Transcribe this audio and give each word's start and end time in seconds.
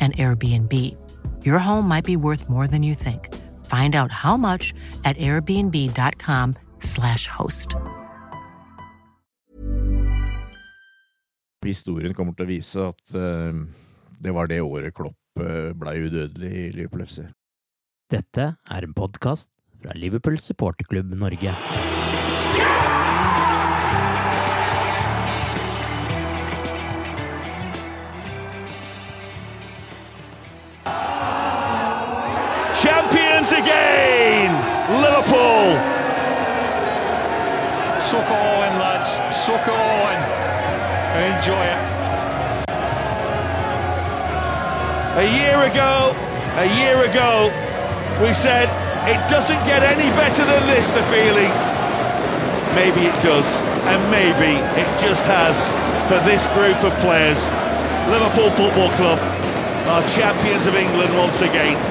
an 0.00 0.12
Airbnb. 0.12 0.96
Your 1.44 1.58
home 1.58 1.86
might 1.86 2.06
be 2.06 2.16
worth 2.16 2.48
more 2.48 2.66
than 2.66 2.82
you 2.82 2.94
think. 2.94 3.28
Find 3.66 3.94
out 3.94 4.10
how 4.10 4.38
much 4.38 4.72
at 5.04 5.18
airbnb.com/slash 5.18 7.26
host. 7.26 7.76
Historien 11.60 12.16
kommer 12.16 12.32
til 12.32 12.46
å 12.46 12.48
vise 12.48 12.80
at 12.88 13.12
uh, 13.14 13.52
det 14.20 14.32
var 14.32 14.46
det 14.48 14.62
året 14.64 14.94
Klopp 14.96 15.16
uh, 15.38 15.76
ble 15.76 16.08
udødelig 16.08 16.50
i 16.50 16.72
Liverpool 16.72 17.04
FC. 17.04 17.20
Dette 18.10 18.56
er 18.56 18.86
en 18.86 18.94
podkast 18.96 19.52
fra 19.80 19.92
Liverpool 19.94 20.38
supporterklubb 20.40 21.14
Norge. 21.14 21.54
Again! 33.50 34.54
Liverpool! 35.02 35.74
Suck 38.06 38.24
it 38.24 38.38
all 38.38 38.62
in, 38.62 38.78
lads. 38.78 39.10
Suck 39.34 39.66
it 39.66 39.74
all 39.74 40.06
in. 40.08 40.20
Enjoy 41.34 41.58
it. 41.58 41.80
A 45.18 45.26
year 45.34 45.58
ago, 45.66 46.14
a 46.62 46.66
year 46.78 47.02
ago, 47.10 47.50
we 48.22 48.32
said 48.32 48.70
it 49.10 49.18
doesn't 49.28 49.58
get 49.66 49.82
any 49.82 50.08
better 50.14 50.44
than 50.44 50.66
this, 50.66 50.92
the 50.92 51.02
feeling. 51.10 51.50
Maybe 52.78 53.10
it 53.10 53.22
does, 53.22 53.62
and 53.90 54.00
maybe 54.10 54.62
it 54.78 54.88
just 54.98 55.24
has 55.24 55.58
for 56.08 56.22
this 56.24 56.46
group 56.54 56.78
of 56.84 56.96
players. 57.00 57.50
Liverpool 58.08 58.50
Football 58.52 58.90
Club 58.94 59.18
are 59.90 60.06
champions 60.06 60.66
of 60.66 60.76
England 60.76 61.12
once 61.18 61.42
again. 61.42 61.89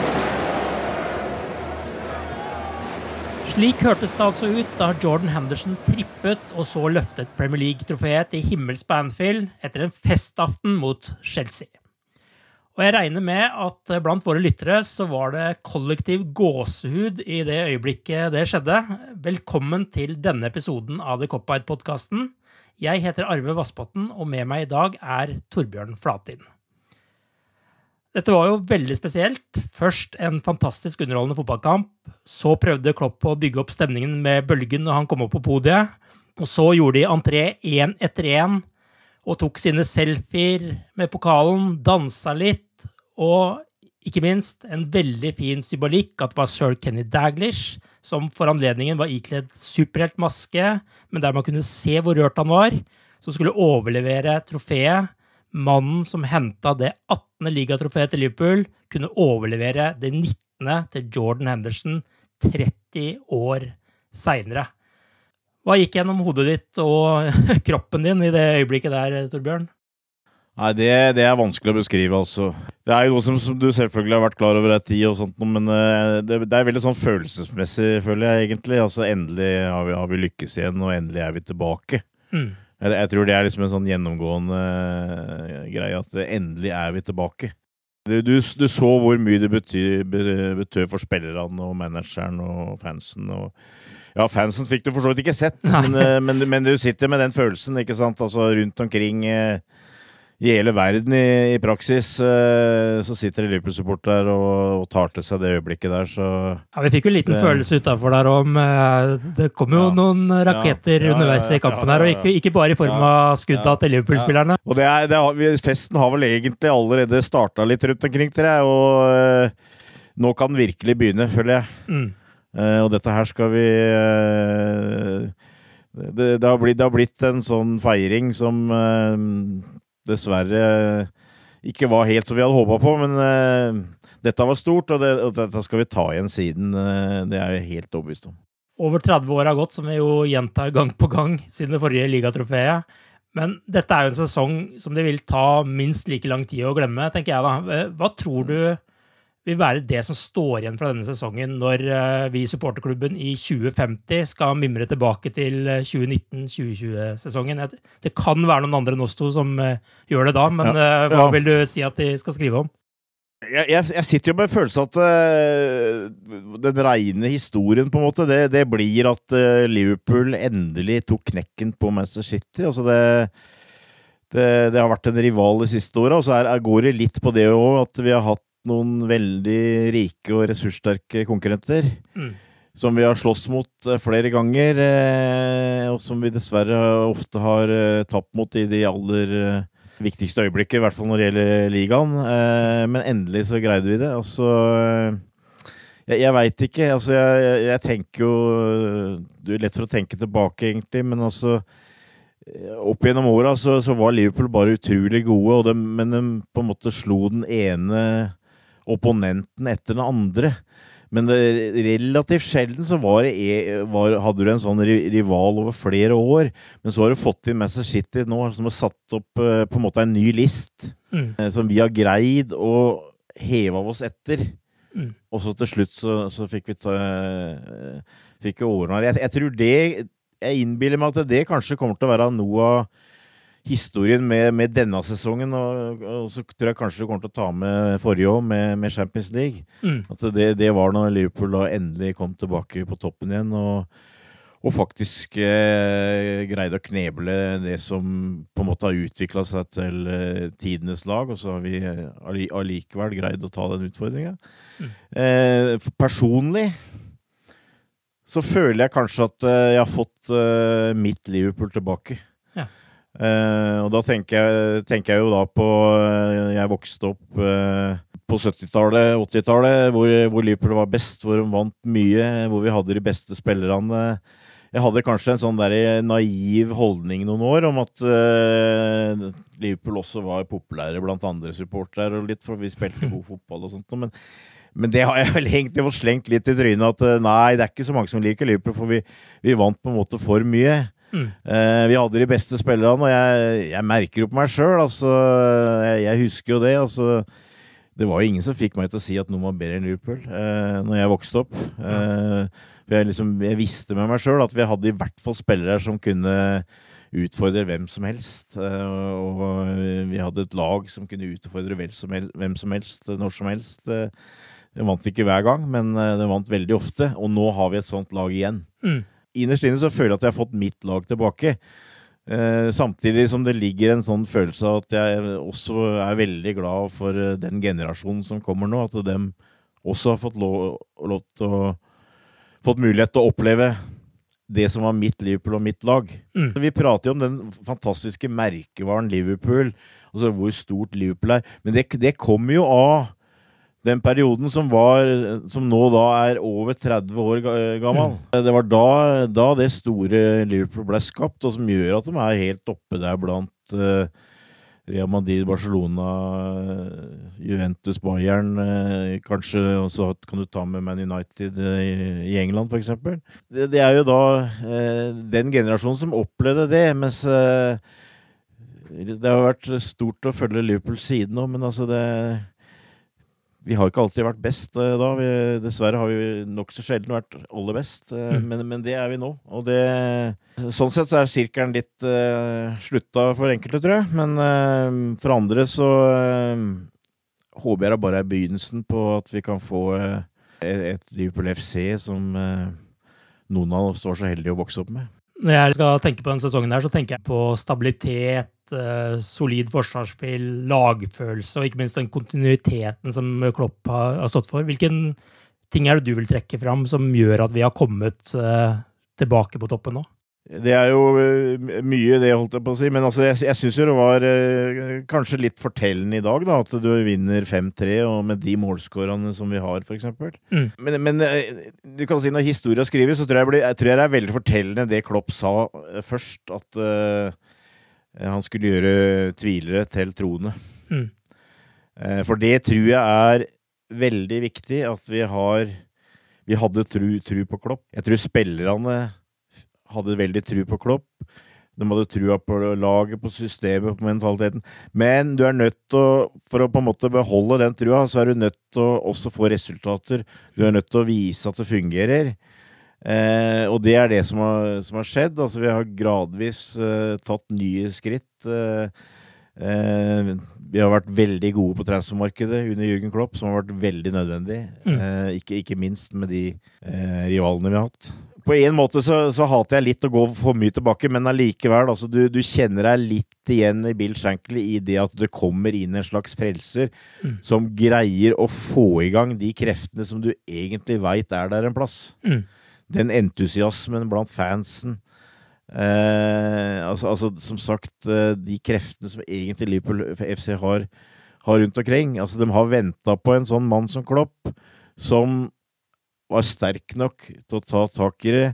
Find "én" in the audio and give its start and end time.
37.62-37.94, 38.34-38.60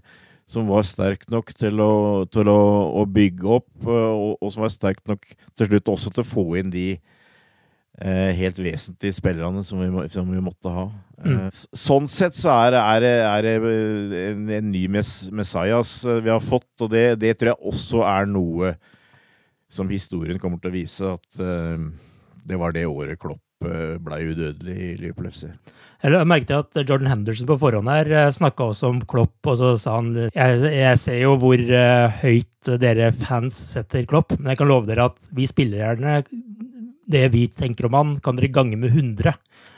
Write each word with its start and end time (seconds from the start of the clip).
som 0.47 0.67
var 0.69 0.85
sterk 0.85 1.25
nok 1.31 1.51
til 1.57 1.81
å, 1.81 2.25
til 2.31 2.51
å, 2.51 2.59
å 3.01 3.05
bygge 3.09 3.49
opp, 3.59 3.71
eh, 3.87 4.11
og, 4.11 4.35
og, 4.39 4.51
som 4.53 4.65
var 4.65 4.75
sterk 4.75 5.01
nok 5.09 5.25
til 5.55 5.71
slutt 5.71 5.91
også 5.95 6.13
til 6.13 6.25
å 6.25 6.29
få 6.29 6.45
inn 6.59 6.73
de 6.73 6.89
helt 7.95 8.59
vesentlige 8.59 9.15
spillerne 9.15 9.61
som 9.63 9.79
vi, 9.79 10.07
som 10.11 10.27
vi 10.27 10.41
måtte 10.43 10.71
ha. 10.71 10.89
Mm. 11.23 11.37
Eh, 11.45 11.59
sånn 11.79 12.09
sett 12.11 12.35
så 12.35 12.51
er, 12.65 12.75
er, 12.75 13.05
er 13.23 13.45
det 13.45 13.53
en, 14.33 14.49
en, 14.57 14.67
ny 14.71 14.85
mess, 14.91 15.29
Messias 15.31 15.97
eh, 16.03 16.19
vi 16.25 16.33
har 16.33 16.43
fått, 16.43 16.73
og 16.83 16.91
det, 16.91 17.05
det, 17.21 17.37
tror 17.39 17.53
jeg 17.53 17.71
også 17.71 18.03
er 18.09 18.27
noe 18.27 18.75
som 19.71 19.89
historien 19.91 20.39
kommer 20.41 20.59
til 20.61 20.73
å 20.73 20.75
vise, 20.75 21.15
at 21.15 21.41
eh, 21.41 21.87
det 22.45 22.59
var 22.59 22.75
det 22.75 22.85
året 22.89 23.19
Klopp 23.21 23.41
Eh, 23.63 23.95
ble 24.03 24.17
udødelig 24.29 24.75
i 24.75 24.87
Liverpool 24.99 25.29
FC. 25.31 25.45
Jeg 26.03 26.27
merket 26.27 26.57
at 26.57 26.89
Jordan 26.89 27.07
Henderson 27.07 27.47
på 27.47 27.55
forhånd 27.61 27.87
her 27.87 28.09
eh, 28.11 28.31
snakka 28.35 28.67
også 28.73 28.89
om 28.91 28.99
Klopp, 29.07 29.37
og 29.47 29.55
så 29.61 29.69
sa 29.79 29.95
han 30.01 30.11
jeg, 30.17 30.57
jeg 30.75 30.99
ser 31.01 31.21
jo 31.21 31.37
hvor 31.39 31.55
uh, 31.55 32.11
høyt 32.19 32.71
dere 32.83 33.13
fans 33.15 33.57
setter 33.71 34.03
Klopp, 34.09 34.35
men 34.37 34.51
jeg 34.51 34.59
kan 34.59 34.69
love 34.69 34.89
dere 34.89 35.07
at 35.07 35.17
vi 35.37 35.47
spillerne, 35.47 36.19
det 37.11 37.25
vi 37.33 37.45
tenker 37.51 37.87
om 37.89 37.97
han, 37.97 38.13
kan 38.23 38.37
dere 38.37 38.51
gange 38.53 38.79
med 38.81 38.93
100. 38.93 39.35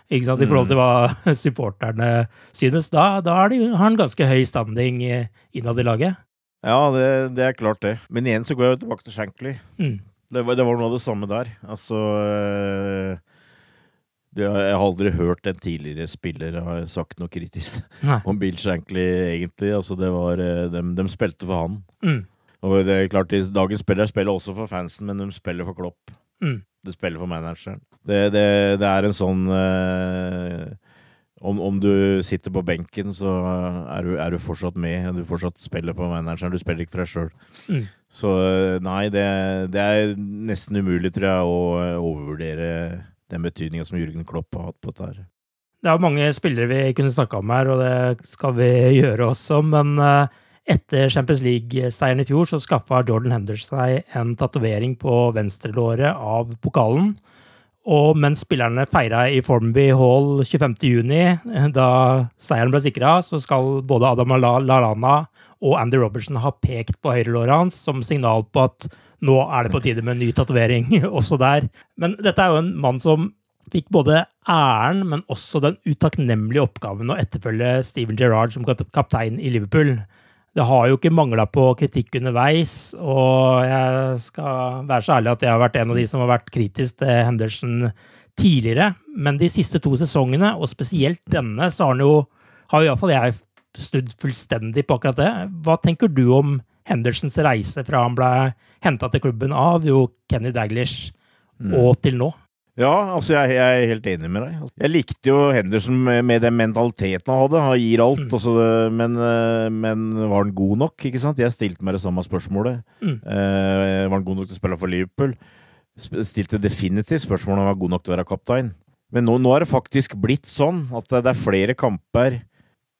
Ikke 0.07 0.27
sant? 0.29 0.43
I 0.43 0.47
forhold 0.47 0.71
til 0.71 0.79
hva 0.79 1.33
supporterne 1.43 2.11
synes. 2.55 2.91
Da, 2.93 3.19
da 3.25 3.41
har, 3.41 3.55
han 3.81 3.99
ganske 3.99 4.29
høy 4.29 4.43
standing 4.47 5.03
innad 5.03 5.79
i 5.81 5.87
laget. 5.87 6.23
Ja, 6.65 6.79
det, 6.91 7.07
det, 7.37 7.43
er 7.45 7.57
klart 7.57 7.83
det. 7.83 7.97
Men 8.09 8.27
igjen 8.27 8.47
så 8.47 8.55
går 8.57 8.71
jeg 8.71 8.83
tilbake 8.83 9.05
til 9.05 9.15
Shankly. 9.15 9.57
Mm. 9.79 9.97
Det, 10.33 10.43
var, 10.43 10.57
det, 10.59 10.65
var, 10.67 10.79
noe 10.79 10.89
av 10.89 10.95
det 10.97 11.03
samme 11.03 11.29
der. 11.29 11.51
Altså 11.67 11.99
jeg 14.37 14.53
har 14.53 14.83
aldri 14.83 15.11
hørt 15.17 15.47
en 15.49 15.57
tidligere 15.57 16.07
spiller 16.09 16.59
ha 16.61 16.79
sagt 16.89 17.19
noe 17.21 17.31
kritisk 17.31 17.81
Nei. 18.05 18.19
om 18.29 18.37
Bill 18.39 18.57
Shankly, 18.59 19.05
egentlig. 19.33 19.71
Altså, 19.73 19.97
det 19.97 20.09
var 20.13 20.41
eh, 20.43 20.67
De, 20.73 20.83
de 20.97 21.07
spilte 21.09 21.47
for 21.47 21.63
han. 21.63 21.79
Mm. 22.05 22.19
Og 22.67 22.75
det 22.85 22.95
er 22.95 23.11
klart, 23.11 23.33
Dagens 23.33 23.83
spillere 23.85 24.09
spiller 24.09 24.33
også 24.33 24.55
for 24.57 24.69
fansen, 24.69 25.09
men 25.09 25.21
de 25.21 25.29
spiller 25.33 25.65
for 25.67 25.77
Klopp. 25.77 26.13
Mm. 26.43 26.61
De 26.87 26.95
spiller 26.95 27.19
for 27.19 27.29
manageren. 27.29 27.81
Det, 28.07 28.27
det, 28.31 28.47
det 28.79 28.87
er 28.87 29.07
en 29.07 29.15
sånn 29.15 29.47
eh, 29.51 30.67
om, 31.45 31.59
om, 31.61 31.79
du 31.79 32.23
sitter 32.25 32.53
på 32.53 32.63
benken, 32.65 33.11
så 33.13 33.29
er 33.93 34.07
du, 34.07 34.15
er 34.17 34.33
du, 34.33 34.39
fortsatt 34.41 34.77
med. 34.79 35.11
Du 35.19 35.25
fortsatt 35.27 35.59
spiller 35.61 35.93
på 35.97 36.07
manageren. 36.09 36.53
Du 36.53 36.57
spiller 36.61 36.85
ikke 36.85 36.95
for 36.95 37.03
deg 37.03 37.11
sjøl. 37.11 37.29
Mm. 37.69 37.83
Så 38.09 38.33
eh, 38.41 38.77
nei, 38.85 39.03
det, 39.13 39.27
det, 39.75 39.83
er 39.83 40.15
nesten 40.17 40.81
umulig, 40.81 41.13
tror 41.13 41.29
jeg, 41.29 41.45
å 41.45 41.59
overvurdere 42.01 42.69
den 43.29 43.43
betydninga 43.45 43.85
som 43.85 43.99
Jørgen 43.99 44.25
Klopp 44.25 44.55
har 44.57 44.71
hatt 44.71 44.79
på 44.81 44.93
dette. 44.93 45.11
her. 45.11 45.27
Det 45.83 45.91
er 45.91 46.01
mange 46.01 46.31
spillere 46.33 46.71
vi 46.71 46.81
kunne 46.97 47.13
snakka 47.13 47.43
om 47.43 47.53
her, 47.53 47.69
og 47.69 47.83
det 47.83 48.27
skal 48.31 48.57
vi 48.57 48.71
gjøre 49.01 49.29
også. 49.35 49.61
Men 49.75 49.93
eh, 50.01 50.37
etter 50.67 51.09
Champions 51.13 51.41
League-seieren 51.45 52.21
i 52.21 52.27
fjor 52.27 52.49
så 52.49 52.59
skaffa 52.61 53.03
Jordan 53.07 53.33
Henderson 53.35 53.77
seg 53.77 54.17
en 54.17 54.35
tatovering 54.39 54.97
på 54.99 55.27
venstrelåret 55.35 56.11
av 56.11 56.51
pokalen. 56.63 57.13
Og 57.87 58.17
mens 58.19 58.41
spillerne 58.43 58.83
feira 58.91 59.21
i 59.31 59.39
Formby 59.45 59.85
Hall 59.95 60.41
25.6, 60.43 61.71
da 61.75 61.89
seieren 62.35 62.73
ble 62.73 62.81
sikra, 62.83 63.21
så 63.23 63.39
skal 63.39 63.79
både 63.87 64.09
Adam 64.11 64.35
Lallana 64.35 65.15
og 65.63 65.77
Andy 65.79 66.01
Robertson 66.01 66.39
ha 66.43 66.51
pekt 66.59 66.99
på 66.99 67.15
høyrelåret 67.15 67.55
hans 67.55 67.79
som 67.87 68.03
signal 68.03 68.43
på 68.51 68.67
at 68.67 68.89
nå 69.23 69.39
er 69.39 69.65
det 69.65 69.73
på 69.73 69.81
tide 69.81 70.03
med 70.03 70.17
en 70.17 70.23
ny 70.25 70.33
tatovering 70.35 70.91
også 71.17 71.39
der. 71.41 71.71
Men 71.95 72.19
dette 72.19 72.43
er 72.43 72.53
jo 72.53 72.61
en 72.65 72.73
mann 72.83 72.99
som 73.01 73.31
fikk 73.71 73.87
både 73.91 74.21
æren, 74.47 75.01
men 75.07 75.23
også 75.31 75.63
den 75.63 75.79
utakknemlige 75.87 76.67
oppgaven 76.67 77.11
å 77.11 77.17
etterfølge 77.19 77.81
Steven 77.87 78.19
Gerrard 78.19 78.53
som 78.55 78.67
kaptein 78.67 79.39
i 79.39 79.51
Liverpool. 79.55 79.95
Det 80.55 80.65
har 80.65 80.87
jo 80.89 80.97
ikke 80.97 81.13
mangla 81.13 81.45
på 81.49 81.67
kritikk 81.77 82.15
underveis, 82.17 82.93
og 82.97 83.65
jeg 83.67 84.21
skal 84.23 84.87
være 84.87 85.05
så 85.05 85.17
ærlig 85.17 85.33
at 85.35 85.43
jeg 85.45 85.51
har 85.53 85.61
vært 85.61 85.75
en 85.81 85.91
av 85.93 85.99
de 85.99 86.05
som 86.09 86.23
har 86.23 86.31
vært 86.31 86.53
kritisk 86.53 86.97
til 87.03 87.11
Henderson 87.11 87.91
tidligere. 88.39 88.93
Men 89.17 89.37
de 89.37 89.49
siste 89.51 89.81
to 89.83 89.93
sesongene, 89.99 90.55
og 90.57 90.71
spesielt 90.71 91.21
denne, 91.29 91.69
så 91.73 91.85
har 91.85 91.95
han 91.95 92.05
jo 92.05 92.15
har 92.71 92.83
iallfall 92.83 93.13
jeg 93.13 93.37
snudd 93.77 94.09
fullstendig 94.19 94.83
på 94.87 94.97
akkurat 94.97 95.19
det. 95.19 95.31
Hva 95.63 95.77
tenker 95.83 96.11
du 96.11 96.25
om 96.35 96.57
Hendersons 96.87 97.37
reise 97.43 97.83
fra 97.87 98.03
han 98.05 98.15
ble 98.17 98.31
henta 98.85 99.09
til 99.11 99.23
klubben 99.27 99.53
av 99.55 99.85
jo 99.87 100.07
Kenny 100.31 100.53
Daglish 100.55 101.11
mm. 101.59 101.75
og 101.77 101.99
til 102.03 102.17
nå. 102.19 102.31
Ja, 102.77 102.93
altså 103.15 103.33
jeg, 103.33 103.55
jeg, 103.57 103.77
er 103.81 103.89
helt 103.89 104.07
enig 104.11 104.29
med 104.29 104.43
deg. 104.45 104.57
Jeg 104.83 104.91
likte 104.91 105.31
jo 105.31 105.37
Henderson 105.49 105.97
med, 105.97 106.19
med 106.29 106.43
den 106.45 106.53
mentaliteten 106.59 107.31
han 107.33 107.39
hadde. 107.41 107.61
Han 107.65 107.79
gir 107.81 108.03
alt, 108.05 108.25
mm. 108.27 108.35
altså, 108.37 108.53
men, 108.93 109.15
eh, 109.17 109.69
men, 109.73 110.03
var 110.19 110.43
han 110.43 110.53
god 110.59 110.83
nok? 110.83 111.07
ikke 111.09 111.21
sant? 111.23 111.41
Jeg 111.41 111.55
stilte 111.55 111.81
meg 111.81 111.97
det 111.97 112.03
samme 112.05 112.21
spørsmålet. 112.25 112.83
Mm. 113.01 113.15
Uh, 113.25 114.03
var 114.11 114.13
han 114.19 114.27
god 114.27 114.37
nok 114.37 114.49
til 114.51 114.57
å 114.57 114.59
spille 114.59 114.77
for 114.77 114.93
Liverpool? 114.93 115.33
Stilte 115.97 116.61
definitivt 116.61 117.25
spørsmålet 117.25 117.57
om 117.57 117.65
han 117.65 117.71
var 117.71 117.81
god 117.81 117.95
nok 117.95 118.05
til 118.05 118.13
å 118.13 118.17
være 118.19 118.29
kaptein. 118.29 118.69
Men 119.09 119.25
nå, 119.25 119.39
nå 119.41 119.55
er 119.55 119.65
det 119.65 119.71
faktisk 119.71 120.13
blitt 120.21 120.45
sånn 120.45 120.85
at 120.93 121.09
det 121.09 121.33
er 121.33 121.39
flere 121.47 121.73
kamper 121.77 122.43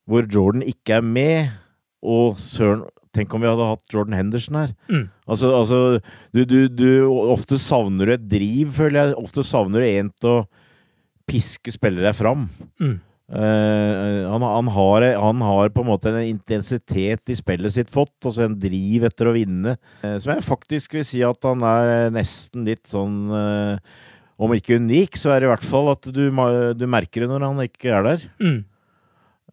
hvor 0.10 0.25
Jordan 0.25 0.65
ikke 0.65 0.98
er 0.98 1.05
med, 1.05 1.53
og 2.01 2.39
søren 2.41 2.86
Tenk 3.17 3.33
om 3.33 3.41
vi 3.41 3.50
hadde 3.50 3.71
hatt 3.71 3.93
Jordan 3.93 4.17
Henderson 4.17 4.59
her. 4.59 4.75
Mm. 4.91 5.07
Altså, 5.25 5.50
altså 5.57 5.81
du, 6.36 6.43
du, 6.45 6.59
du, 6.69 6.88
Ofte 7.33 7.57
savner 7.62 8.05
du 8.05 8.13
et 8.13 8.29
driv, 8.29 8.71
føler 8.77 9.01
jeg. 9.01 9.17
Ofte 9.17 9.45
savner 9.47 9.81
du 9.81 9.89
en 9.89 10.13
til 10.21 10.36
å 10.36 10.45
piske 11.27 11.74
spillere 11.74 12.13
fram. 12.15 12.45
Mm. 12.79 12.97
Uh, 13.27 14.24
han, 14.31 14.43
han, 14.45 14.69
har, 14.71 15.03
han, 15.19 15.41
har, 15.43 15.71
på 15.75 15.83
en 15.83 15.89
måte 15.89 16.13
en 16.13 16.29
intensitet 16.29 17.27
i 17.27 17.36
spillet 17.36 17.74
sitt 17.75 17.89
fått, 17.91 18.15
altså 18.24 18.45
en 18.45 18.55
driv 18.55 19.03
etter 19.09 19.27
å 19.27 19.33
vinne, 19.36 19.74
uh, 20.05 20.13
som 20.15 20.31
jeg 20.31 20.45
faktisk 20.47 20.95
vil 20.95 21.03
si 21.03 21.19
at 21.27 21.50
han 21.50 21.65
er 21.67 22.13
nesten 22.15 22.63
litt 22.69 22.88
sånn 22.88 23.17
uh, 23.27 23.75
Om 24.39 24.53
ikke 24.55 24.77
unik, 24.79 25.19
så 25.19 25.33
er 25.33 25.41
det 25.41 25.50
i 25.50 25.51
hvert 25.51 25.67
fall 25.67 25.91
at 25.91 26.07
du, 26.13 26.24
du 26.77 26.88
merker 26.88 27.25
det 27.25 27.29
når 27.33 27.45
han 27.50 27.62
ikke 27.65 27.91
er 27.97 28.03
der. 28.05 28.25
Mm. 28.39 28.59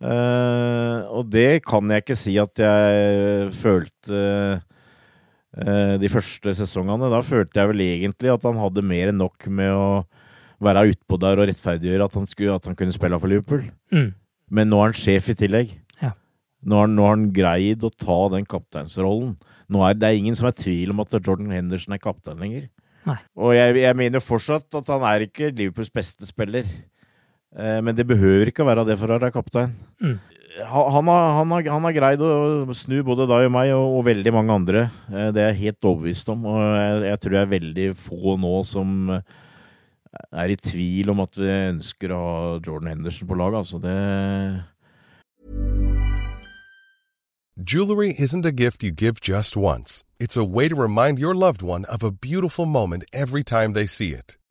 Uh, 0.03 1.07
og 1.15 1.29
det 1.31 1.63
kan 1.65 1.91
jeg 1.93 2.03
ikke 2.03 2.17
si 2.19 2.35
at 2.43 2.61
jeg 2.61 3.53
følte 3.55 4.19
uh, 5.55 5.95
de 6.01 6.11
første 6.11 6.57
sesongene. 6.59 7.11
Da 7.13 7.23
følte 7.25 7.61
jeg 7.61 7.71
vel 7.71 7.85
egentlig 7.87 8.33
at 8.35 8.45
han 8.49 8.59
hadde 8.61 8.85
mer 8.85 9.13
enn 9.13 9.23
nok 9.23 9.49
med 9.49 9.71
å 9.71 9.89
være 10.65 10.89
utpå 10.93 11.19
der 11.21 11.41
og 11.41 11.49
rettferdiggjøre 11.51 12.07
at 12.09 12.19
han, 12.19 12.29
skulle, 12.29 12.55
at 12.57 12.69
han 12.69 12.77
kunne 12.79 12.95
spille 12.95 13.19
for 13.21 13.31
Liverpool. 13.31 13.67
Mm. 13.95 14.13
Men 14.55 14.71
nå 14.71 14.81
er 14.81 14.93
han 14.93 14.99
sjef 14.99 15.31
i 15.33 15.39
tillegg. 15.39 15.75
Ja. 16.03 16.15
Nå, 16.65 16.79
har, 16.83 16.91
nå, 16.91 17.05
har, 17.07 17.17
han 17.17 17.29
greid 17.35 17.85
å 17.87 17.93
ta 17.93 18.19
den 18.35 18.47
kapteinsrollen. 18.49 19.35
Nå 19.73 19.85
er 19.87 19.99
Det 19.99 20.11
er 20.11 20.19
ingen 20.21 20.37
som 20.37 20.49
er 20.49 20.57
i 20.57 20.63
tvil 20.63 20.95
om 20.95 21.03
at 21.05 21.15
Jordan 21.17 21.53
Henderson 21.55 21.97
er 21.97 22.03
kaptein 22.03 22.43
lenger. 22.43 22.69
Nei. 23.05 23.19
Og 23.37 23.53
jeg, 23.53 23.77
jeg 23.83 23.97
mener 24.01 24.25
fortsatt 24.25 24.81
at 24.81 24.91
han 24.93 25.05
er 25.07 25.27
ikke 25.27 25.53
Liverpools 25.53 25.93
beste 25.93 26.29
spiller. 26.29 26.69
Eh, 27.55 27.81
men 27.85 27.95
det 27.97 28.07
behøver 28.09 28.51
ikke 28.51 28.65
å 28.65 28.69
være 28.69 28.87
det 28.89 28.97
for 29.01 29.11
å 29.11 29.19
være 29.19 29.35
kaptein. 29.35 29.75
Mm. 30.03 30.19
Han, 30.71 31.09
har, 31.11 31.25
han, 31.41 31.51
har, 31.51 31.67
han, 31.67 31.87
har, 31.89 31.95
greid 31.97 32.21
å 32.23 32.75
snu 32.79 33.01
både 33.07 33.27
deg 33.27 33.49
og 33.49 33.55
meg 33.57 33.73
og, 33.75 33.97
og, 33.99 34.05
veldig 34.07 34.33
mange 34.35 34.59
andre. 34.59 34.85
Eh, 35.11 35.31
det 35.35 35.43
er 35.43 35.51
jeg 35.53 35.63
helt 35.65 35.89
overbevist 35.91 36.31
om. 36.35 36.47
Og 36.51 36.61
jeg, 36.63 37.01
jeg, 37.09 37.23
tror 37.23 37.37
det 37.37 37.41
er 37.43 37.55
veldig 37.55 37.89
få 37.99 38.37
nå 38.43 38.55
som 38.69 39.11
er 39.15 40.53
i 40.53 40.59
tvil 40.59 41.11
om 41.11 41.25
at 41.25 41.41
vi 41.41 41.51
ønsker 41.51 42.15
å 42.15 42.21
ha 42.23 42.39
Jordan 42.63 42.93
Henderson 42.93 43.31
på 43.31 43.39
laget. 43.39 43.65
Altså 43.65 43.83
det 43.83 43.97
Jewelry 47.57 48.15
isn't 48.19 48.45
a 48.45 48.51
gift 48.51 48.83
you 48.83 48.91
give 48.91 49.21
just 49.21 49.57
once. 49.57 50.03
It's 50.19 50.37
a 50.37 50.45
way 50.45 50.69
to 50.69 50.75
remind 50.75 51.21
your 51.21 51.35
loved 51.35 51.63
one 51.63 51.85
of 51.85 52.03
a 52.03 52.11
beautiful 52.11 52.67
moment 52.67 53.05
every 53.13 53.45
time 53.45 53.75
they 53.75 53.87
see 53.87 54.11
it. 54.11 54.37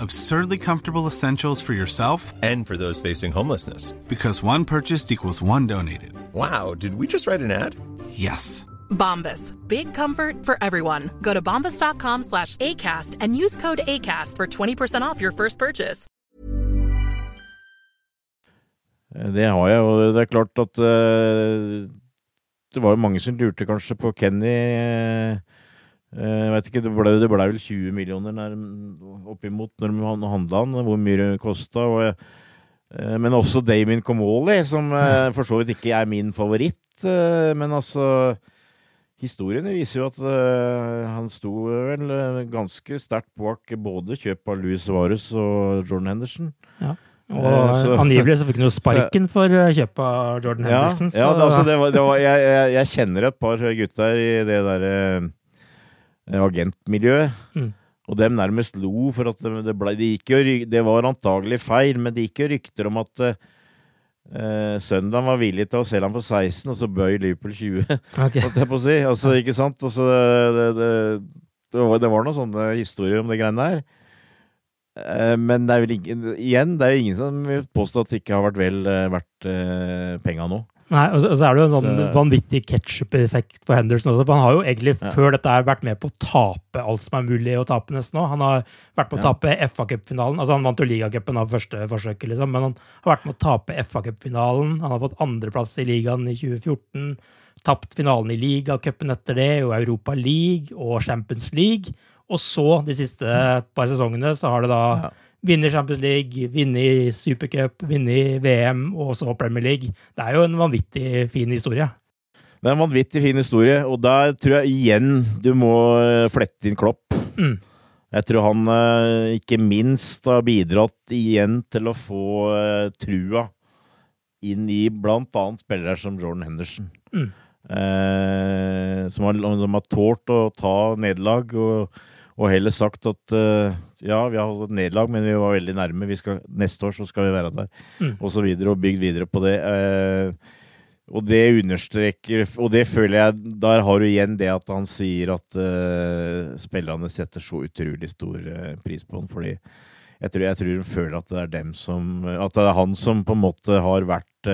Absurdly 0.00 0.58
comfortable 0.58 1.06
essentials 1.06 1.62
for 1.62 1.72
yourself 1.72 2.32
and 2.42 2.66
for 2.66 2.76
those 2.76 3.00
facing 3.00 3.32
homelessness. 3.32 3.92
Because 4.08 4.42
one 4.42 4.64
purchased 4.64 5.10
equals 5.10 5.42
one 5.42 5.66
donated. 5.66 6.12
Wow, 6.32 6.74
did 6.74 6.94
we 6.94 7.06
just 7.06 7.26
write 7.26 7.40
an 7.40 7.50
ad? 7.50 7.74
Yes. 8.10 8.66
Bombas. 8.90 9.54
Big 9.66 9.94
comfort 9.94 10.44
for 10.44 10.56
everyone. 10.60 11.10
Go 11.22 11.34
to 11.34 11.42
bombas.com 11.42 12.22
slash 12.22 12.56
ACAST 12.56 13.16
and 13.20 13.36
use 13.36 13.56
code 13.56 13.80
ACAST 13.86 14.36
for 14.36 14.46
20% 14.46 15.02
off 15.02 15.20
your 15.20 15.32
first 15.32 15.58
purchase. 15.58 16.06
Det 19.14 19.46
har 19.48 19.68
jeg, 19.68 19.80
og 19.80 20.14
det 20.14 20.20
er 20.20 20.28
klart 20.28 20.58
at 20.60 20.78
uh, 20.78 21.88
det 22.74 22.82
var 22.82 22.92
jo 22.92 23.00
mange 23.00 23.20
som 23.20 23.38
lurte 23.40 23.66
kanskje 23.66 23.96
på 23.96 24.12
Kenny. 24.12 24.52
Uh, 24.76 25.38
jeg 26.16 26.52
vet 26.54 26.68
ikke, 26.70 26.82
Det 26.86 26.92
ble, 26.96 27.14
det 27.20 27.28
ble 27.28 27.46
vel 27.50 27.60
20 27.60 27.92
millioner 27.92 28.32
nær, 28.32 28.54
oppimot 29.28 29.72
når 29.82 29.96
han 30.06 30.28
handla 30.32 30.62
han, 30.64 30.76
hvor 30.86 31.00
mye 31.00 31.18
det 31.20 31.40
kosta. 31.42 31.84
Uh, 31.84 33.16
men 33.20 33.36
også 33.36 33.60
Damien 33.60 34.00
Comoli, 34.00 34.62
som 34.64 34.88
for 35.36 35.44
så 35.44 35.58
vidt 35.60 35.74
ikke 35.74 35.92
er 35.92 36.08
min 36.08 36.32
favoritt. 36.32 37.04
men 37.04 37.68
altså 37.76 38.38
Historiene 39.20 39.74
viser 39.74 40.00
jo 40.00 40.06
at 40.06 40.16
han 41.10 41.28
sto 41.28 41.50
vel 41.66 42.08
ganske 42.48 42.96
sterkt 43.02 43.28
bak 43.36 43.74
både 43.76 44.16
kjøp 44.16 44.48
av 44.48 44.62
Louis 44.62 44.80
Suarez 44.80 45.26
og 45.36 45.84
Jordan 45.84 46.14
Henderson. 46.14 46.48
Ja. 46.80 46.94
Og 47.28 47.74
så, 47.76 47.92
angivelig 48.02 48.38
så 48.40 48.46
fikk 48.48 48.58
han 48.60 48.66
jo 48.66 48.72
sparken 48.72 49.26
så, 49.28 49.32
for 49.34 49.52
kjøpet 49.52 50.04
av 50.04 50.44
Jordan 50.44 50.68
ja, 50.70 50.78
Henderson. 50.86 51.10
Ja, 51.12 51.32
det, 51.36 51.44
altså, 51.44 51.64
det 51.66 51.76
var, 51.80 51.90
det 51.92 52.04
var, 52.06 52.20
jeg, 52.22 52.44
jeg, 52.46 52.70
jeg, 52.76 52.90
kjenner 52.94 53.28
et 53.28 53.38
par 53.44 53.64
gutter 53.80 54.22
i 54.22 54.30
det 54.48 54.60
derre 54.70 54.94
agentmiljøet. 56.36 57.36
Mm. 57.56 57.70
Og 58.08 58.16
dem 58.16 58.38
nærmest 58.38 58.78
lo 58.80 59.10
for 59.12 59.28
at 59.28 59.40
det, 59.44 59.74
ble 59.76 59.92
det, 59.98 60.14
jo, 60.24 60.40
det 60.64 60.82
var 60.86 61.08
antagelig 61.10 61.60
feil, 61.60 62.00
men 62.00 62.14
det 62.16 62.28
gikk 62.28 62.44
jo 62.44 62.50
rykter 62.54 62.88
om 62.88 63.00
at 63.02 63.24
uh, 63.26 64.76
Søndag 64.80 65.26
var 65.26 65.40
villig 65.40 65.68
til 65.68 65.82
å 65.82 65.88
selge 65.88 66.08
ham 66.08 66.16
for 66.16 66.24
16, 66.24 66.72
og 66.72 66.78
så 66.78 66.88
bøy 66.88 67.18
Liverpool 67.20 67.52
20. 67.52 67.84
Okay. 68.28 68.44
jeg 68.44 68.70
på 68.70 68.78
å 68.78 68.82
si. 68.84 68.96
Altså, 69.04 69.34
ikke 69.40 69.56
sant? 69.56 69.76
Altså, 69.84 70.08
det, 70.08 70.66
det, 70.78 70.90
det, 71.74 71.84
var, 71.84 72.00
det 72.00 72.12
var 72.14 72.24
noen 72.24 72.38
sånne 72.40 72.70
historier 72.78 73.20
om 73.20 73.28
det 73.28 73.40
greiene 73.40 73.68
der. 73.70 73.86
Men 75.38 75.68
det 75.68 75.74
er 75.76 75.82
vel 75.84 75.92
ingen, 75.94 76.22
igjen, 76.34 76.72
det 76.74 76.86
er 76.86 76.96
jo 76.96 77.02
ingen 77.04 77.18
som 77.20 77.36
vil 77.46 77.60
påstå 77.76 78.02
at 78.02 78.10
det 78.10 78.18
ikke 78.18 78.34
har 78.34 78.48
vært 78.48 78.56
vel 78.58 78.80
verdt 79.12 79.46
uh, 79.46 80.16
penga 80.24 80.48
nå. 80.50 80.64
Nei, 80.88 81.04
og 81.12 81.20
så, 81.20 81.30
og 81.34 81.36
så, 81.36 81.44
er 81.44 81.56
det 81.56 81.60
jo 81.60 81.66
en 81.66 81.74
sånn 81.74 81.98
så. 81.98 82.04
vanvittig 82.14 82.60
ketsjup-effekt 82.70 83.58
for 83.68 83.76
Henderson 83.76 84.14
også. 84.14 84.24
For 84.24 84.34
han 84.34 84.44
har 84.46 84.54
jo 84.56 84.62
egentlig 84.62 84.94
ja. 84.96 85.10
før 85.12 85.34
dette 85.34 85.52
her 85.52 85.66
vært 85.68 85.82
med 85.84 85.98
på 86.00 86.08
å 86.08 86.14
tape 86.24 86.80
alt 86.80 87.04
som 87.04 87.18
er 87.18 87.26
mulig 87.28 87.56
å 87.60 87.66
tape 87.68 87.92
nesten 87.92 88.16
nå. 88.16 88.24
Han 88.30 88.44
har 88.44 88.62
vært 88.96 89.12
med 89.12 89.20
å 89.20 89.26
tape 89.26 89.52
ja. 89.52 89.68
FA 89.68 89.84
Cup-finalen. 89.90 90.40
Altså 90.40 90.56
Han 90.56 90.64
vant 90.64 90.80
jo 90.80 90.88
ligacupen 90.88 91.40
av 91.40 91.52
første 91.52 91.82
forsøket, 91.92 92.30
liksom, 92.32 92.54
men 92.54 92.70
han 92.70 92.78
har 93.04 93.12
vært 93.12 93.28
med 93.28 93.36
å 93.36 93.42
tape 93.44 93.76
FA 93.90 94.04
Cup-finalen. 94.08 94.78
Han 94.84 94.96
har 94.96 95.04
fått 95.04 95.20
andreplass 95.24 95.76
i 95.82 95.86
ligaen 95.90 96.24
i 96.30 96.36
2014. 96.40 97.12
Tapt 97.68 97.98
finalen 97.98 98.32
i 98.32 98.40
ligacupen 98.40 99.12
etter 99.12 99.36
det, 99.36 99.52
og 99.66 99.76
Europa 99.76 100.16
League 100.16 100.72
og 100.72 101.02
Champions 101.04 101.50
League. 101.58 101.92
Og 102.32 102.40
så, 102.40 102.66
de 102.84 102.96
siste 102.96 103.38
par 103.76 103.88
sesongene, 103.92 104.32
så 104.36 104.52
har 104.52 104.64
det 104.64 104.72
da 104.72 104.84
ja. 105.04 105.12
Vunnet 105.44 105.72
Champions 105.72 106.02
League, 106.02 106.50
vunnet 106.52 107.14
Supercup, 107.16 107.84
vunnet 107.86 108.42
VM 108.42 108.88
og 108.98 109.14
så 109.18 109.34
Premier 109.38 109.64
League. 109.64 109.94
Det 110.16 110.24
er 110.24 110.38
jo 110.38 110.44
en 110.46 110.58
vanvittig 110.58 111.28
fin 111.32 111.54
historie. 111.54 111.88
Det 112.58 112.66
er 112.66 112.74
en 112.74 112.82
vanvittig 112.82 113.22
fin 113.22 113.38
historie, 113.38 113.78
og 113.86 114.00
der 114.02 114.34
tror 114.34 114.60
jeg 114.60 114.72
igjen 114.74 115.22
du 115.42 115.52
må 115.54 115.74
eh, 116.02 116.26
flette 116.32 116.66
inn 116.66 116.78
Klopp. 116.78 117.14
Mm. 117.38 117.54
Jeg 118.18 118.26
tror 118.26 118.46
han 118.48 118.70
eh, 118.72 119.36
ikke 119.36 119.60
minst 119.62 120.26
har 120.26 120.42
bidratt 120.46 121.14
igjen 121.14 121.60
til 121.70 121.90
å 121.90 121.96
få 121.96 122.24
eh, 122.56 122.88
trua 122.98 123.46
inn 124.42 124.68
i 124.70 124.86
blant 124.90 125.34
annet 125.38 125.62
spillere 125.62 125.98
som 126.00 126.18
Jordan 126.18 126.46
Henderson. 126.46 126.88
Mm. 127.14 127.28
Eh, 127.68 129.02
som, 129.12 129.28
har, 129.28 129.38
som 129.62 129.76
har 129.76 129.86
tålt 129.92 130.32
å 130.32 130.40
ta 130.56 130.76
nederlag. 130.98 131.52
og 131.54 132.00
og 132.38 132.52
heller 132.52 132.74
sagt 132.74 133.08
at 133.10 133.34
uh, 133.34 133.74
ja, 133.98 134.20
vi 134.30 134.38
har 134.38 134.46
hatt 134.46 134.68
et 134.68 134.76
nederlag, 134.78 135.10
men 135.10 135.26
vi 135.26 135.34
var 135.34 135.56
veldig 135.56 135.74
nærme. 135.74 136.06
Skal, 136.18 136.38
neste 136.46 136.86
år 136.86 136.94
så 136.94 137.08
skal 137.08 137.26
vi 137.26 137.34
være 137.34 137.50
der, 137.56 137.68
mm. 137.98 138.14
og 138.14 138.30
så 138.30 138.44
videre. 138.44 138.70
Og 138.72 138.82
bygd 138.82 139.02
videre 139.02 139.26
på 139.26 139.42
det. 139.42 139.56
Uh, 139.58 140.54
og 141.08 141.24
det 141.24 141.62
understreker 141.62 142.42
Og 142.60 142.68
det 142.68 142.82
føler 142.84 143.14
jeg 143.16 143.54
Der 143.62 143.80
har 143.80 143.96
du 143.96 144.04
igjen 144.04 144.34
det 144.36 144.50
at 144.52 144.66
han 144.68 144.84
sier 144.84 145.30
at 145.32 145.56
uh, 145.56 146.50
spillerne 146.60 147.08
setter 147.08 147.40
så 147.40 147.62
utrolig 147.64 148.10
stor 148.12 148.36
pris 148.84 149.06
på 149.08 149.16
han, 149.16 149.30
fordi 149.30 149.54
jeg 149.54 150.34
tror, 150.34 150.44
jeg 150.44 150.58
tror 150.58 150.68
hun 150.74 150.90
føler 150.90 151.16
at 151.16 151.32
det 151.32 151.38
er 151.40 151.50
dem 151.54 151.70
som 151.72 152.28
At 152.28 152.52
det 152.52 152.66
er 152.66 152.76
han 152.76 152.92
som 152.98 153.24
på 153.24 153.38
en 153.38 153.40
måte 153.40 153.80
har 153.80 154.04
vært 154.04 154.50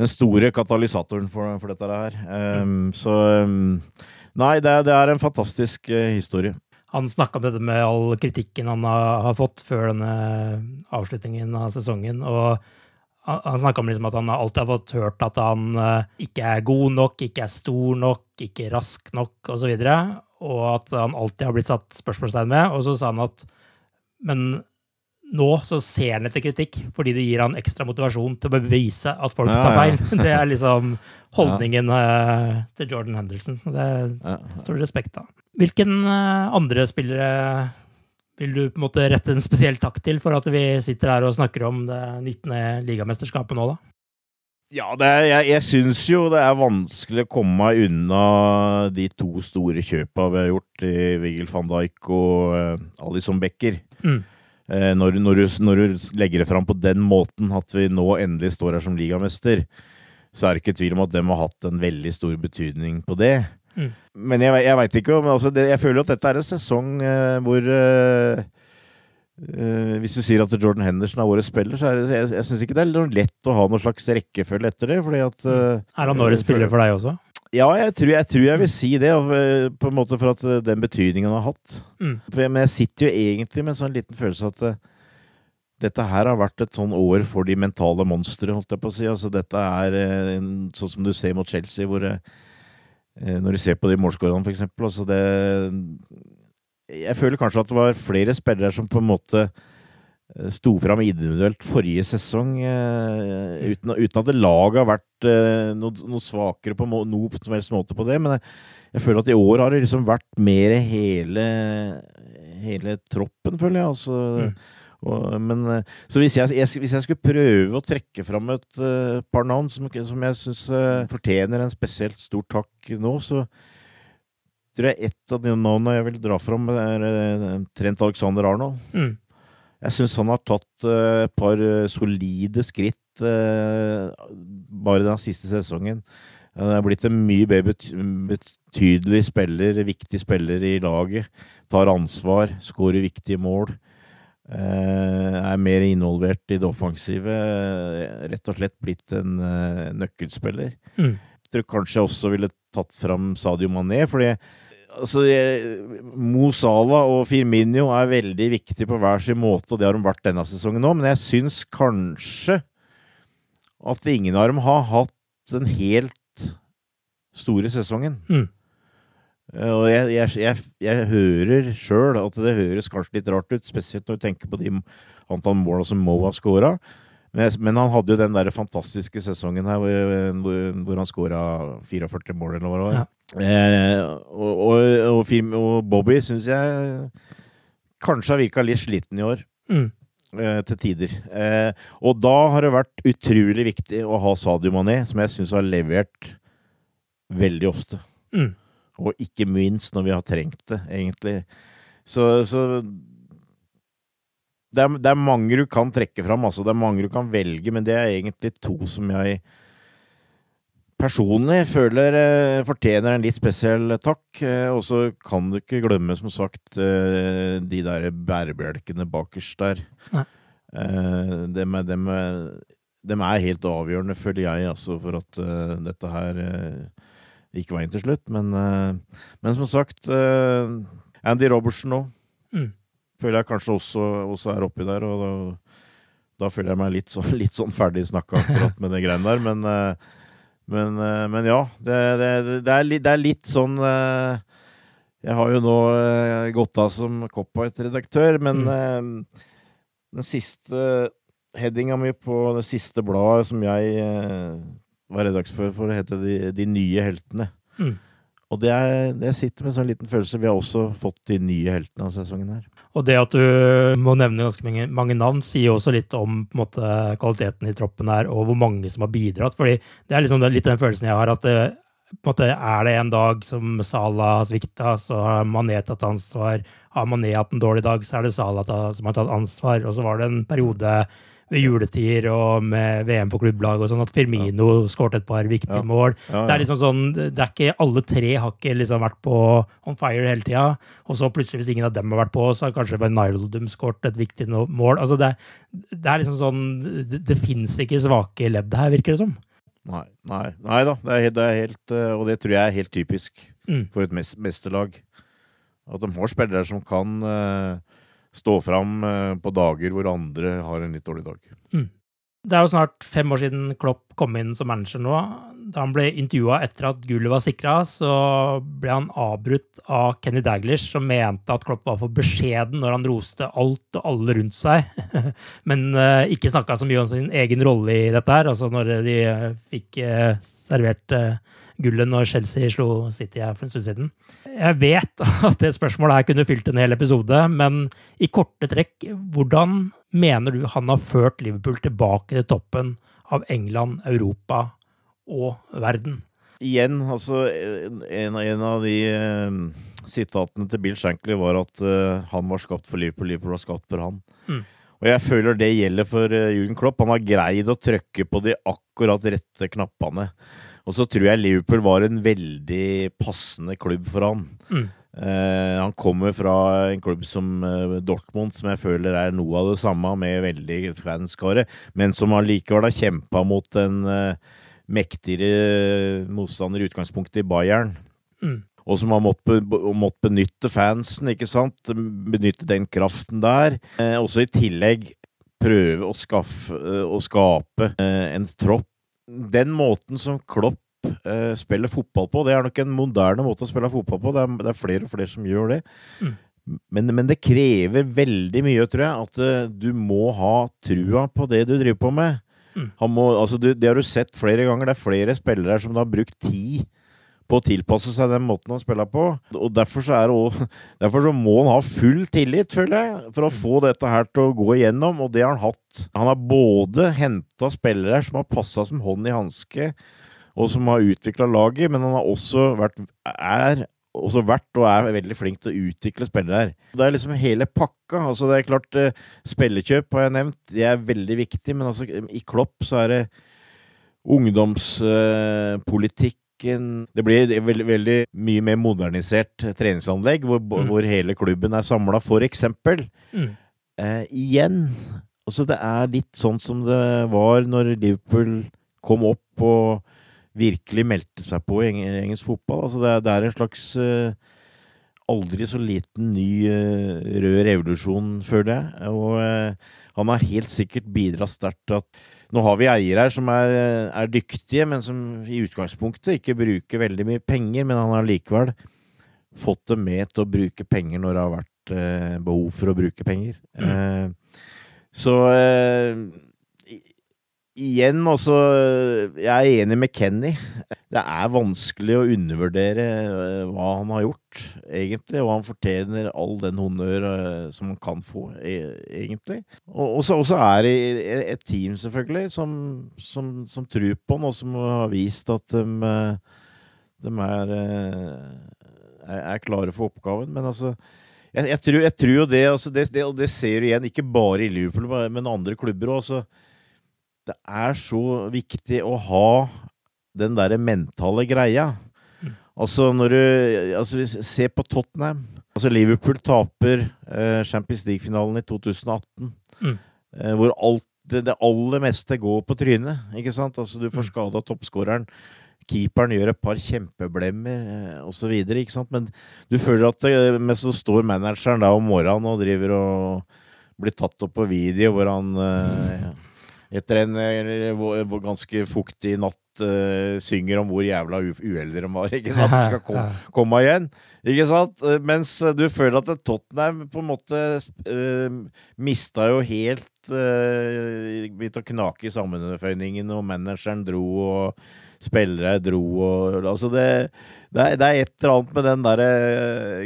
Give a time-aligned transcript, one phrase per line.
[0.00, 2.16] den store katalysatoren for, for dette her.
[2.62, 3.82] Um, så um,
[4.40, 6.54] Nei, det, det, er en fantastisk historie.
[6.90, 10.12] Han snakka om dette med all kritikken han har, fått før denne
[10.90, 12.22] avslutningen av sesongen.
[12.26, 12.58] og
[13.30, 16.64] han snakka om liksom at han alltid har fått hørt at han uh, ikke er
[16.66, 19.68] god nok, ikke er stor nok, ikke rask nok osv.
[19.70, 19.98] Og, så
[20.40, 22.74] og at han alltid har blitt satt spørsmålstegn med.
[22.74, 23.44] Og så sa han at
[24.24, 24.62] men
[25.30, 29.12] nå så ser han etter kritikk, fordi det gir han ekstra motivasjon til å bevise
[29.14, 30.00] at folk tar feil.
[30.00, 30.22] Ja, ja.
[30.24, 30.96] Det er liksom
[31.38, 33.60] holdningen uh, til Jordan Henderson.
[33.62, 33.86] Det
[34.64, 35.28] står det respekt av.
[35.60, 37.28] Hvilken uh, andre spillere
[38.40, 41.26] vil du på en måte rette en spesiell takk til for at vi sitter her
[41.28, 42.86] og snakker om det 19.
[42.88, 43.76] ligamesterskapet nå, da?
[44.70, 48.24] Ja, er, jeg, jeg syns jo det er vanskelig å komme meg unna
[48.94, 53.80] de to store kjøpa vi har gjort, i Vigil van Dijk og uh, Alison Becker.
[54.06, 54.20] Mm.
[54.70, 58.06] Uh, når, når, du, når, du, legger det fram på den måten at vi nå
[58.22, 59.66] endelig står her som ligamester,
[60.30, 63.18] så er det ikke tvil om at de har hatt en veldig stor betydning på
[63.18, 63.34] det.
[63.80, 63.90] Mm.
[64.30, 67.38] Men jeg, jeg veit ikke om altså Jeg føler at dette er en sesong uh,
[67.46, 68.42] hvor uh,
[69.46, 72.48] uh, Hvis du sier at Jordan Henderson er årets spiller, så er det, jeg, jeg
[72.48, 75.00] syns ikke det er lett å ha noen slags rekkefølge etter det.
[75.06, 77.16] Fordi at, er han årets spiller for deg også?
[77.50, 79.10] Ja, jeg tror, jeg tror, jeg vil si det,
[79.82, 81.80] på en måte for at den betydningen han har hatt.
[81.98, 82.12] Mm.
[82.28, 84.62] For, men jeg sitter jo egentlig med en sånn liten følelse at
[85.80, 88.94] dette her har vært et sånn år for de mentale monstre, holdt jeg på å
[88.94, 89.08] si.
[89.10, 89.96] Altså, dette er
[90.76, 92.04] sånn som du ser mot Chelsea, hvor
[93.20, 94.86] Når du ser på de målskårene, for eksempel.
[94.88, 95.18] Altså det
[96.88, 99.42] Jeg føler kanskje at det var flere spillere som på en måte
[100.38, 105.28] Eh, sto fram individuelt forrige sesong, uh, uten, uten, at laget har vært
[105.78, 108.20] noe, noe, svakere på må, noe som helst måte på det.
[108.22, 108.44] Men jeg,
[108.94, 111.46] jeg, føler at i år har det liksom vært mer hele,
[112.62, 113.88] hele troppen, føler jeg.
[113.96, 114.54] Altså, mm.
[115.00, 118.82] Og, men, uh, så hvis jeg, jeg, hvis jeg, skulle prøve å trekke fram et
[119.32, 120.64] par navn som, som jeg syns
[121.10, 123.46] fortjener en spesielt stor takk nå, så
[124.76, 128.78] tror jeg ett av de navnene jeg vil dra fram, er Trent Alexander Arnold.
[128.94, 129.16] Mm.
[129.80, 134.12] Jeg syns han har tatt uh, et par uh, solide skritt uh,
[134.84, 136.02] bare den siste sesongen.
[136.58, 141.30] Han er blitt en mye mer betydelig spiller, viktig spiller i laget.
[141.72, 143.70] Tar ansvar, skårer viktige mål.
[144.50, 147.34] Er mer involvert i det offensive.
[148.32, 149.36] Rett og slett blitt en
[150.00, 150.72] nøkkelspiller.
[150.96, 151.14] Mm.
[151.14, 154.32] Jeg tror kanskje jeg også ville tatt fram Sadio Mané, fordi
[154.98, 155.22] altså,
[156.14, 160.04] Mo Salah og Firminio er veldig viktige på hver sin måte, og det har de
[160.04, 162.60] vært denne sesongen òg, men jeg syns kanskje
[163.80, 165.14] at ingen av dem har hatt
[165.50, 166.46] den helt
[167.36, 168.18] store sesongen.
[168.30, 168.48] Mm.
[169.54, 173.66] Eh, og jeg, jeg, jeg, jeg hører sjøl at det høres kanskje litt rart ut,
[173.66, 174.74] spesielt når du tenker på de
[175.30, 176.74] antall måla som Mo har scora.
[177.30, 181.42] Men, men, han hadde jo den der fantastiske sesongen her hvor, hvor, hvor han skåra
[181.86, 182.98] 44 mål, eller hva det var.
[182.98, 183.06] Ja.
[183.38, 184.00] Eh,
[184.34, 184.80] og, og,
[185.20, 187.06] og, og, Bobby syns jeg
[188.02, 189.44] kanskje har virka litt sliten i år.
[189.70, 189.88] Mm.
[190.30, 191.14] Eh, til tider.
[191.34, 191.70] Eh,
[192.06, 195.66] og da har det vært utrolig viktig å ha Sadio Mané, som jeg syns har
[195.66, 196.28] levert
[197.34, 197.98] veldig ofte.
[198.34, 198.52] Mm.
[199.00, 201.38] Og ikke minst når vi har trengt det, egentlig.
[202.04, 202.82] Så, så
[204.70, 206.62] det er, det er, mange du kan trekke fram, altså.
[206.66, 209.40] Det er mange du kan velge, men det er egentlig to som jeg
[211.00, 214.42] personlig føler eh, fortjener en litt spesiell takk.
[214.44, 219.82] Eh, og så kan du ikke glemme, som sagt, eh, de der bærebjelkene bakerst der.
[220.14, 222.42] Eh, dem, er, dem, er,
[223.02, 226.99] dem, er, helt avgjørende, føler jeg, altså, for at uh, dette her uh,
[227.56, 228.24] gikk veien til slutt.
[228.32, 232.04] Men, uh, men som sagt, Andy Robertsen nå.
[232.56, 232.70] Mm
[233.20, 235.04] føler jeg kanskje også, også er oppi der.
[235.06, 235.32] Og da,
[236.44, 239.44] da, føler jeg meg litt så, litt sånn ferdig snakka akkurat med de greiene der.
[239.44, 240.16] Men, eh,
[240.70, 242.32] men, eh, men ja, det, det,
[242.66, 244.40] det, er litt, det, er litt, sånn eh,
[245.26, 245.78] Jeg har jo nå
[246.56, 249.08] gått av som Cop-Out-redaktør, men mm.
[250.16, 251.10] den siste
[251.58, 253.98] headinga mi på det siste bladet som jeg
[255.10, 257.50] var redaktør for, å hete De, de nye heltene.
[257.80, 257.98] Mm.
[258.50, 260.38] Og det, er, det sitter med en sånn liten følelse.
[260.42, 262.64] Vi har også fått de nye heltene av sesongen her.
[262.98, 266.82] Og det at du må nevne ganske mange, mange navn, sier også litt om måte,
[267.22, 269.54] kvaliteten i troppen her, og hvor mange som har bidratt.
[269.54, 271.54] fordi det er liksom litt den følelsen jeg har, at det,
[272.26, 276.66] måte, er det en dag som Salah har svikta, så har Mané tatt ansvar.
[276.98, 279.86] Har Mané hatt en dårlig dag, så er det Salah som har tatt ansvar.
[279.86, 280.96] Og så var det en periode
[281.50, 284.88] ved juletider og med VM for klubblag og sånn, at Firmino ja.
[284.92, 285.86] skåret et par viktige ja.
[285.86, 286.14] mål.
[286.30, 289.36] Ja, det er liksom sånn, det er ikke alle tre har ikke liksom vært på
[289.90, 290.64] on fire hele tida.
[291.10, 294.06] Og så plutselig, hvis ingen av dem har vært på, så har kanskje Nylodum skåret
[294.12, 295.00] et viktig mål.
[295.02, 295.32] Altså det,
[295.90, 296.64] det, er liksom sånn
[297.10, 299.34] Det, det fins ikke svake ledd her, virker det som.
[299.90, 300.94] Nei, nei, nei da.
[301.02, 303.84] Det er, helt- det er helt, eh, og det tror jeg er helt typisk Mm.
[303.92, 304.96] for et mes- mesterlag.
[305.86, 307.78] At de har spillere som kan eh,
[308.36, 311.40] stå fram eh, på dager hvor andre har en litt dårlig dag.
[312.40, 315.16] Det er jo snart fem år siden Klopp kom inn som manager nå.
[315.70, 318.12] Da han ble intervjua etter at gullet var sikra, så
[318.80, 323.04] ble han avbrutt av Kenny Daglish, som mente at Klopp var for beskjeden når han
[323.06, 324.88] roste alt og alle rundt seg,
[325.68, 328.48] men uh, ikke snakka så mye om sin egen rolle i dette her.
[328.50, 333.66] Altså når de eh, fikk uh, servert eh, gullet når Chelsea slo City her for
[333.66, 334.10] en stund siden.
[334.46, 337.84] Jeg vet at det spørsmålet her kunne fylt en hel episode, men
[338.22, 342.96] i korte trekk, hvordan mener du han har ført Liverpool tilbake til toppen
[343.30, 344.66] av England, Europa
[345.30, 346.20] og verden?
[346.60, 349.54] Igjen, altså En, en av de eh,
[350.10, 353.86] sitatene til Bill Shankly var at eh, han var skapt for Liverpool, Liverpool var skapt
[353.88, 354.20] for han.
[354.50, 354.60] Mm.
[355.00, 357.00] Og jeg føler det gjelder for uh, Jürgen Klopp.
[357.00, 360.26] Han har greid å trykke på de akkurat rette knappene.
[360.88, 364.46] Og så tror jeg Liverpool var en veldig passende klubb for han.
[364.70, 364.86] Mm.
[365.10, 366.54] Eh, han kommer fra
[366.92, 370.94] en klubb som eh, Dortmund, som jeg føler er noe av det samme, med veldig
[371.00, 371.66] fanskare,
[371.98, 374.56] men som allikevel har kjempa mot en eh,
[374.90, 377.94] mektigere motstander i utgangspunktet i Bayern.
[378.42, 378.60] Mm.
[378.90, 381.92] Og som har måttet be, mått benytte fansen, ikke sant?
[381.92, 383.78] Benytte den kraften der.
[384.00, 385.10] Eh, også i tillegg
[385.60, 388.86] prøve å, skaffe, eh, å skape eh, en tropp.
[389.54, 393.70] Den måten som Klopp uh, spiller fotball på, det er nok en moderne måte å
[393.70, 394.34] spille fotball på.
[394.36, 395.80] Det er, det er flere og flere som gjør det.
[396.20, 396.36] Mm.
[396.94, 401.48] Men, men det krever veldig mye, tror jeg, at uh, du må ha trua på
[401.50, 402.40] det du driver på med.
[402.76, 402.88] Mm.
[403.02, 404.90] Han må, altså, du, det har du sett flere ganger.
[404.90, 406.86] Det er flere spillere som har brukt tid
[407.58, 409.24] å tilpasse seg den måten han spiller på.
[409.56, 410.66] Og derfor så, også,
[411.02, 414.42] derfor så må han ha full tillit, føler jeg, for å få dette her til
[414.48, 415.90] å gå igjennom, og det har han hatt.
[416.16, 419.84] Han har både henta spillere som har passa som hånd i hanske,
[420.60, 422.96] og som har utvikla laget, men han har også vært,
[423.30, 423.76] er
[424.16, 426.70] også vært og er veldig flink til å utvikle spillere her.
[426.98, 428.18] Det er liksom hele pakka.
[428.32, 429.14] altså Det er klart, eh,
[429.46, 433.28] spillekjøp har jeg nevnt, det er veldig viktig, men altså i Klopp så er det
[434.26, 440.86] ungdomspolitikk det blir veldig, veldig mye mer modernisert treningsanlegg, hvor, Mm.
[440.88, 443.06] hvor hele klubben er samla, for eksempel.
[443.32, 443.56] Mm.
[443.98, 444.88] Eh, igjen
[445.48, 448.66] Altså, det er litt sånn som det var når Liverpool
[449.02, 450.02] kom opp og
[450.54, 451.88] virkelig meldte seg på i
[452.20, 452.84] engelsk fotball.
[452.86, 454.34] Altså, det er, det er en slags eh,
[455.30, 459.10] aldri så liten ny eh, rød revolusjon, føler jeg.
[459.10, 459.74] Og eh,
[460.20, 463.72] han har helt sikkert bidratt sterkt til at nå har vi eiere her som er,
[464.10, 467.86] er, dyktige, men som i utgangspunktet ikke bruker veldig mye penger.
[467.86, 468.72] Men han har likevel
[469.60, 472.96] fått dem med til å bruke penger når det har vært eh, behov for å
[472.98, 473.58] bruke penger.
[473.78, 473.90] Mm.
[473.90, 474.64] Eh,
[475.10, 476.24] så eh,
[477.80, 478.54] igjen, altså
[479.40, 480.52] Jeg er enig med Kenny.
[481.10, 485.40] Det er vanskelig å undervurdere eh, hva han har gjort, egentlig.
[485.42, 488.76] Og han fortjener all den honnør eh, som han kan få, e
[489.22, 489.62] egentlig.
[489.90, 490.94] Og så er det
[491.56, 492.70] et team, selvfølgelig, som,
[493.18, 496.12] som, som tror på han, og som har vist at de,
[497.24, 500.52] de er, er, er klare for oppgaven.
[500.54, 500.94] Men altså
[501.50, 504.06] jeg, jeg, tror, jeg tror jo det, altså det, det, Og det ser du igjen,
[504.06, 506.20] ikke bare i Liverpool, men andre klubber òg.
[506.22, 506.44] Altså,
[507.50, 509.50] det er så viktig å ha
[510.38, 511.92] den derre mentale greia.
[512.80, 513.40] Altså, når du
[513.98, 515.44] altså, Se på Tottenham.
[515.74, 519.52] Altså, Liverpool taper eh, Champions League-finalen i 2018.
[519.80, 519.96] Mm.
[520.36, 523.26] Eh, hvor alt, det, det, aller meste går på trynet.
[523.38, 523.78] Ikke sant?
[523.78, 525.28] Altså, du får skada toppskåreren.
[525.90, 528.54] Keeperen gjør et par kjempeblemmer eh, osv.
[529.10, 529.30] Men
[529.70, 533.58] du føler at det, men så står manageren da om morgenen og driver og
[534.00, 536.30] blir tatt opp på video hvor han eh,
[536.90, 542.34] etter en eh, ganske fuktig natt uh, synger om hvor jævla uheldige de var.
[542.40, 542.74] ikke sant?
[542.74, 544.08] De skal kom, komme igjen.
[544.42, 545.04] ikke sant?
[545.26, 548.58] Mens du føler at Tottenham på en måte uh,
[548.98, 554.82] mista jo helt uh, Begynte å knake i sammenføyningene, og manageren dro, og
[555.20, 557.06] spillere dro og Altså, det,
[557.70, 559.32] det, er, det er et eller annet med den derre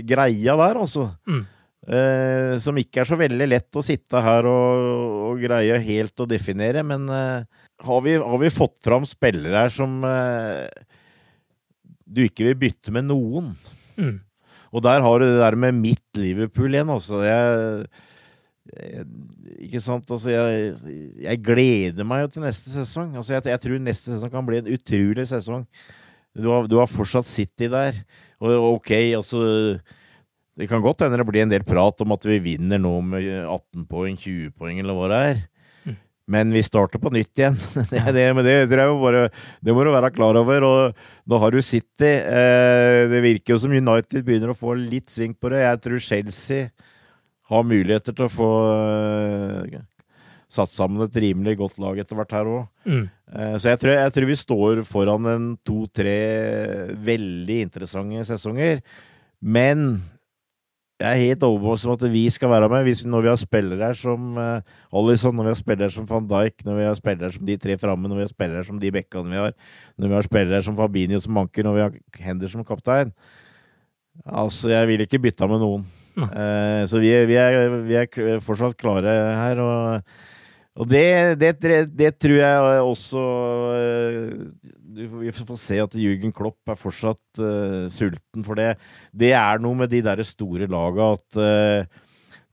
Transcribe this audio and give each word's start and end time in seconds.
greia 0.04 0.60
der, 0.60 0.84
altså. 0.84 1.08
Mm. 1.30 1.44
Eh, 1.84 2.54
som 2.64 2.78
ikke 2.80 3.02
er 3.02 3.08
så 3.08 3.16
veldig 3.20 3.46
lett 3.50 3.76
å 3.76 3.82
sitte 3.84 4.20
her 4.24 4.46
og, 4.48 4.84
og 5.28 5.42
greie 5.42 5.76
helt 5.84 6.22
å 6.22 6.26
definere, 6.28 6.80
men 6.86 7.04
eh, 7.12 7.64
har, 7.84 7.98
vi, 8.06 8.14
har, 8.16 8.38
vi, 8.40 8.52
fått 8.54 8.78
fram 8.86 9.04
spillere 9.08 9.66
her 9.66 9.72
som 9.72 9.98
eh, 10.08 10.64
du 12.08 12.22
ikke 12.24 12.46
vil 12.48 12.56
bytte 12.62 12.94
med 12.94 13.10
noen? 13.10 13.52
Mm. 14.00 14.16
Og 14.74 14.84
der 14.86 15.04
har 15.04 15.20
du 15.20 15.26
det 15.26 15.42
der 15.42 15.58
med 15.60 15.76
mitt 15.76 16.18
Liverpool 16.18 16.72
igjen, 16.72 16.92
altså. 16.94 17.20
Jeg, 17.26 17.84
jeg 18.72 19.04
ikke 19.66 19.82
sant, 19.84 20.08
altså 20.08 20.32
jeg, 20.32 20.72
jeg, 21.20 21.42
gleder 21.44 22.08
meg 22.08 22.24
jo 22.24 22.30
til 22.32 22.46
neste 22.46 22.72
sesong. 22.72 23.12
Altså 23.18 23.36
jeg, 23.36 23.44
jeg, 23.52 23.60
tror 23.60 23.84
neste 23.84 24.14
sesong 24.14 24.32
kan 24.32 24.48
bli 24.48 24.62
en 24.62 24.72
utrolig 24.72 25.26
sesong. 25.28 25.66
Du 26.34 26.48
har, 26.48 26.64
du 26.70 26.78
har 26.80 26.90
fortsatt 26.90 27.28
City 27.28 27.68
der. 27.70 28.00
Og 28.42 28.72
ok, 28.78 28.90
altså 29.20 29.44
det 30.54 30.68
kan 30.70 30.82
godt 30.84 31.02
hende 31.02 31.18
det 31.18 31.26
blir 31.26 31.42
en 31.42 31.50
del 31.50 31.64
prat 31.66 32.04
om 32.04 32.14
at 32.14 32.26
vi 32.28 32.38
vinner 32.42 32.78
nå 32.78 32.94
med 33.02 33.26
18 33.26 33.88
poeng, 33.90 34.16
20 34.18 34.54
poeng, 34.54 34.78
eller 34.78 34.96
hva 34.96 35.10
det 35.10 35.20
er. 35.30 35.40
Mm. 35.84 35.96
Men 36.30 36.54
vi 36.54 36.62
starter 36.62 37.02
på 37.02 37.10
nytt 37.14 37.40
igjen. 37.42 37.58
det, 37.90 38.02
det, 38.14 38.54
det, 38.70 38.86
må 38.86 39.00
bare, 39.02 39.24
det 39.58 39.74
må 39.74 39.82
du 39.82 39.90
være 39.90 40.12
klar 40.14 40.38
over. 40.38 40.68
Og 40.68 41.02
da 41.26 41.40
har 41.42 41.54
du 41.54 41.58
City. 41.58 42.12
Eh, 42.22 43.00
det 43.10 43.24
virker 43.26 43.56
jo 43.56 43.62
som 43.64 43.74
United 43.74 44.22
begynner 44.22 44.54
å 44.54 44.58
få 44.58 44.76
litt 44.78 45.10
sving 45.10 45.34
på 45.34 45.50
det. 45.50 45.64
Jeg 45.66 45.82
tror 45.88 46.06
Chelsea 46.06 46.70
har 47.50 47.66
muligheter 47.66 48.14
til 48.14 48.28
å 48.28 48.32
få 48.32 48.52
eh, 48.70 49.82
satt 50.54 50.70
sammen 50.70 51.02
et 51.04 51.18
rimelig 51.18 51.58
godt 51.60 51.82
lag 51.82 51.98
etter 51.98 52.18
hvert 52.18 52.38
her 52.38 52.54
òg. 52.60 52.64
Mm. 52.86 53.04
Eh, 53.10 53.54
så 53.58 53.74
jeg 53.74 53.82
tror, 53.82 53.96
jeg 53.98 54.14
tror 54.14 54.30
vi 54.30 54.38
står 54.38 54.86
foran 54.86 55.30
en 55.34 55.52
to-tre 55.66 56.18
veldig 57.10 57.60
interessante 57.66 58.26
sesonger. 58.30 58.84
Men 59.42 59.98
jeg 61.00 61.10
er 61.10 61.20
helt 61.20 61.42
overbevist 61.42 61.88
om 61.88 61.94
at 61.96 62.04
vi 62.12 62.22
skal 62.30 62.50
være 62.52 62.68
med 62.70 62.84
hvis, 62.86 63.02
når 63.10 63.24
vi 63.24 63.30
har 63.32 63.38
spillere 63.40 63.88
her 63.88 63.96
som 63.98 64.36
uh, 64.38 64.60
Alison, 64.94 65.34
når 65.34 65.48
vi 65.48 65.50
har 65.50 65.58
spillere 65.58 65.90
som 65.90 66.06
van 66.06 66.28
Dijk, 66.30 66.62
når 66.64 66.78
vi 66.78 66.84
har 66.86 66.98
spillere 66.98 67.32
som 67.34 67.46
de 67.48 67.56
tre 67.58 67.78
framme, 67.78 68.08
når 68.08 68.20
vi 68.20 68.26
har 68.26 68.30
spillere 68.30 68.66
som 68.68 68.78
de 68.78 68.92
bekkene 68.94 69.32
vi 69.32 69.40
har, 69.42 69.56
når 69.98 70.12
vi 70.12 70.14
har 70.14 70.28
spillere 70.28 70.62
som 70.62 70.76
Fabinho 70.78 71.18
som 71.18 71.34
manker, 71.34 71.66
når 71.66 71.74
vi 71.74 71.82
har 71.82 71.98
Hender 72.22 72.52
som 72.52 72.64
kaptein. 72.64 73.10
Altså, 74.24 74.70
jeg 74.70 74.88
vil 74.88 75.02
ikke 75.02 75.18
bytte 75.18 75.48
med 75.50 75.64
noen. 75.64 75.88
Uh, 76.14 76.86
så 76.86 77.02
vi, 77.02 77.10
vi, 77.26 77.40
er, 77.42 77.74
vi, 77.88 77.98
er, 77.98 78.38
fortsatt 78.44 78.78
klare 78.78 79.18
her. 79.34 79.58
og 79.64 80.14
og 80.74 80.88
det, 80.90 81.38
det, 81.38 81.52
det, 81.94 82.16
tror 82.18 82.34
jeg 82.34 82.80
også 82.82 83.20
Vi 84.94 85.32
får 85.34 85.58
se 85.58 85.78
at 85.82 85.96
Jürgen 85.98 86.32
Klopp 86.34 86.70
er 86.70 86.78
fortsatt 86.78 87.40
uh, 87.42 87.86
sulten 87.92 88.44
for 88.46 88.58
det. 88.58 88.74
Det 89.10 89.32
er 89.34 89.62
noe 89.62 89.76
med 89.78 89.90
de 89.92 90.02
der 90.04 90.22
store 90.26 90.68
laga 90.70 91.14
at 91.16 91.38
uh, 91.40 92.04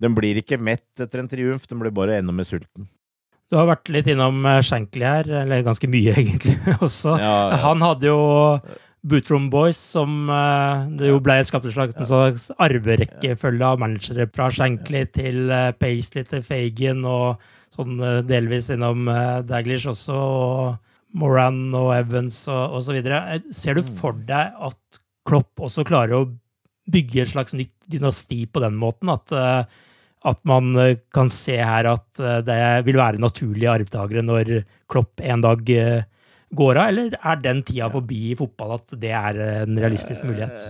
den 0.01 0.17
blir 0.17 0.39
ikke 0.41 0.57
mett 0.57 1.03
etter 1.03 1.21
en 1.21 1.29
triumf, 1.29 1.67
den 1.69 1.81
blir 1.83 1.93
bare 1.93 2.17
enda 2.17 2.33
mer 2.33 2.47
sulten. 2.47 2.89
Du 3.51 3.59
har 3.59 3.67
vært 3.67 3.91
litt 3.91 4.07
innom 4.09 4.45
Shankly 4.63 5.03
her, 5.05 5.27
eller 5.43 5.65
ganske 5.67 5.89
mye 5.91 6.15
egentlig 6.21 6.57
også. 6.79 7.17
Ja, 7.19 7.35
ja. 7.51 7.61
Han 7.67 7.83
hadde 7.83 8.07
jo 8.09 8.19
Bootroom 9.01 9.49
Boys, 9.51 9.77
som 9.77 10.29
det 10.97 11.09
jo 11.09 11.19
ble 11.21 11.39
skapt 11.45 11.67
en 11.67 12.05
slags 12.07 12.47
arverekkefølge 12.61 13.65
av 13.73 13.81
managere 13.81 14.29
fra 14.33 14.47
Shankly 14.53 15.03
til 15.13 15.51
Paisley 15.81 16.25
til 16.29 16.45
Fagan 16.45 17.03
og 17.09 17.43
sånn 17.75 17.99
eh, 18.03 18.21
delvis 18.27 18.69
innom 18.73 19.09
Daglish 19.47 19.89
også, 19.91 20.15
og 20.15 20.90
Moran 21.17 21.69
og 21.77 21.91
Evans 21.95 22.43
og 22.51 22.79
osv. 22.79 22.99
Eh, 23.01 23.47
ser 23.53 23.77
du 23.77 23.83
for 23.99 24.17
mm. 24.17 24.25
deg 24.29 24.59
at 24.69 25.01
Klopp 25.27 25.61
også 25.61 25.85
klarer 25.87 26.17
å 26.17 26.29
bygge 26.91 27.23
et 27.23 27.31
slags 27.33 27.53
nytt 27.53 27.75
dynasti 27.91 28.45
på 28.49 28.63
den 28.63 28.77
måten? 28.79 29.11
At, 29.13 29.33
uh, 29.35 29.65
at 30.27 30.39
man 30.49 30.73
kan 31.13 31.29
se 31.33 31.57
her 31.57 31.87
at 31.89 32.21
det 32.45 32.57
vil 32.87 32.97
være 32.99 33.21
naturlige 33.21 33.71
arvtakere 33.73 34.25
når 34.25 34.51
Klopp 34.91 35.21
en 35.21 35.45
dag 35.45 35.69
går 36.51 36.77
av, 36.77 36.91
eller 36.91 37.15
er 37.17 37.41
den 37.41 37.61
tida 37.65 37.87
forbi 37.93 38.31
i 38.31 38.37
fotball 38.37 38.75
at 38.75 38.93
det 39.01 39.13
er 39.17 39.39
en 39.63 39.79
realistisk 39.81 40.25
mulighet? 40.27 40.65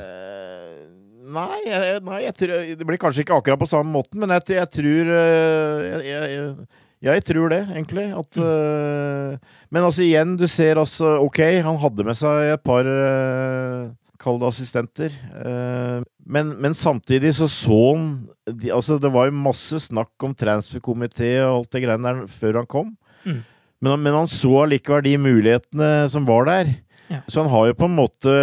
Nei, 1.31 1.61
nei 2.03 2.21
tror, 2.35 2.53
det 2.75 2.87
blir 2.87 2.99
kanskje 3.01 3.25
ikke 3.25 3.39
akkurat 3.39 3.59
på 3.59 3.69
samme 3.71 3.91
måten, 3.95 4.19
men 4.23 4.35
jeg, 4.35 4.51
jeg 4.57 4.71
tror 4.75 5.11
jeg, 5.15 6.01
jeg, 6.07 6.55
jeg 7.01 7.23
tror 7.25 7.49
det, 7.49 7.63
egentlig. 7.73 8.07
At, 8.13 8.37
mm. 8.37 8.45
uh, 8.45 9.63
men 9.73 9.87
altså, 9.87 10.03
igjen, 10.05 10.35
du 10.37 10.45
ser 10.49 10.77
altså 10.77 11.15
Ok, 11.23 11.39
han 11.65 11.79
hadde 11.81 12.05
med 12.05 12.17
seg 12.17 12.53
et 12.53 12.63
par 12.65 12.85
uh, 12.85 13.89
Kall 14.21 14.37
det 14.37 14.51
assistenter. 14.51 15.15
Uh, 15.33 16.05
men, 16.29 16.53
men, 16.61 16.77
samtidig 16.77 17.33
så 17.39 17.47
så 17.49 17.79
han 17.95 18.05
de, 18.45 18.69
Altså, 18.69 18.99
det 19.01 19.09
var 19.13 19.31
jo 19.31 19.39
masse 19.39 19.81
snakk 19.87 20.27
om 20.27 20.35
transferkomité 20.37 21.39
og 21.41 21.63
alt 21.63 21.73
det 21.73 21.83
greiene 21.87 22.11
der 22.11 22.29
før 22.29 22.61
han 22.61 22.69
kom. 22.69 22.93
Mm. 23.25 23.41
Men, 23.81 23.97
men, 23.97 24.13
han 24.13 24.29
så 24.29 24.61
allikevel 24.67 25.07
de 25.07 25.17
mulighetene 25.17 25.91
som 26.13 26.27
var 26.29 26.45
der. 26.51 26.75
Ja. 27.09 27.23
Så 27.25 27.41
han 27.41 27.49
har 27.51 27.71
jo 27.71 27.79
på 27.81 27.89
en 27.89 27.97
måte 27.97 28.35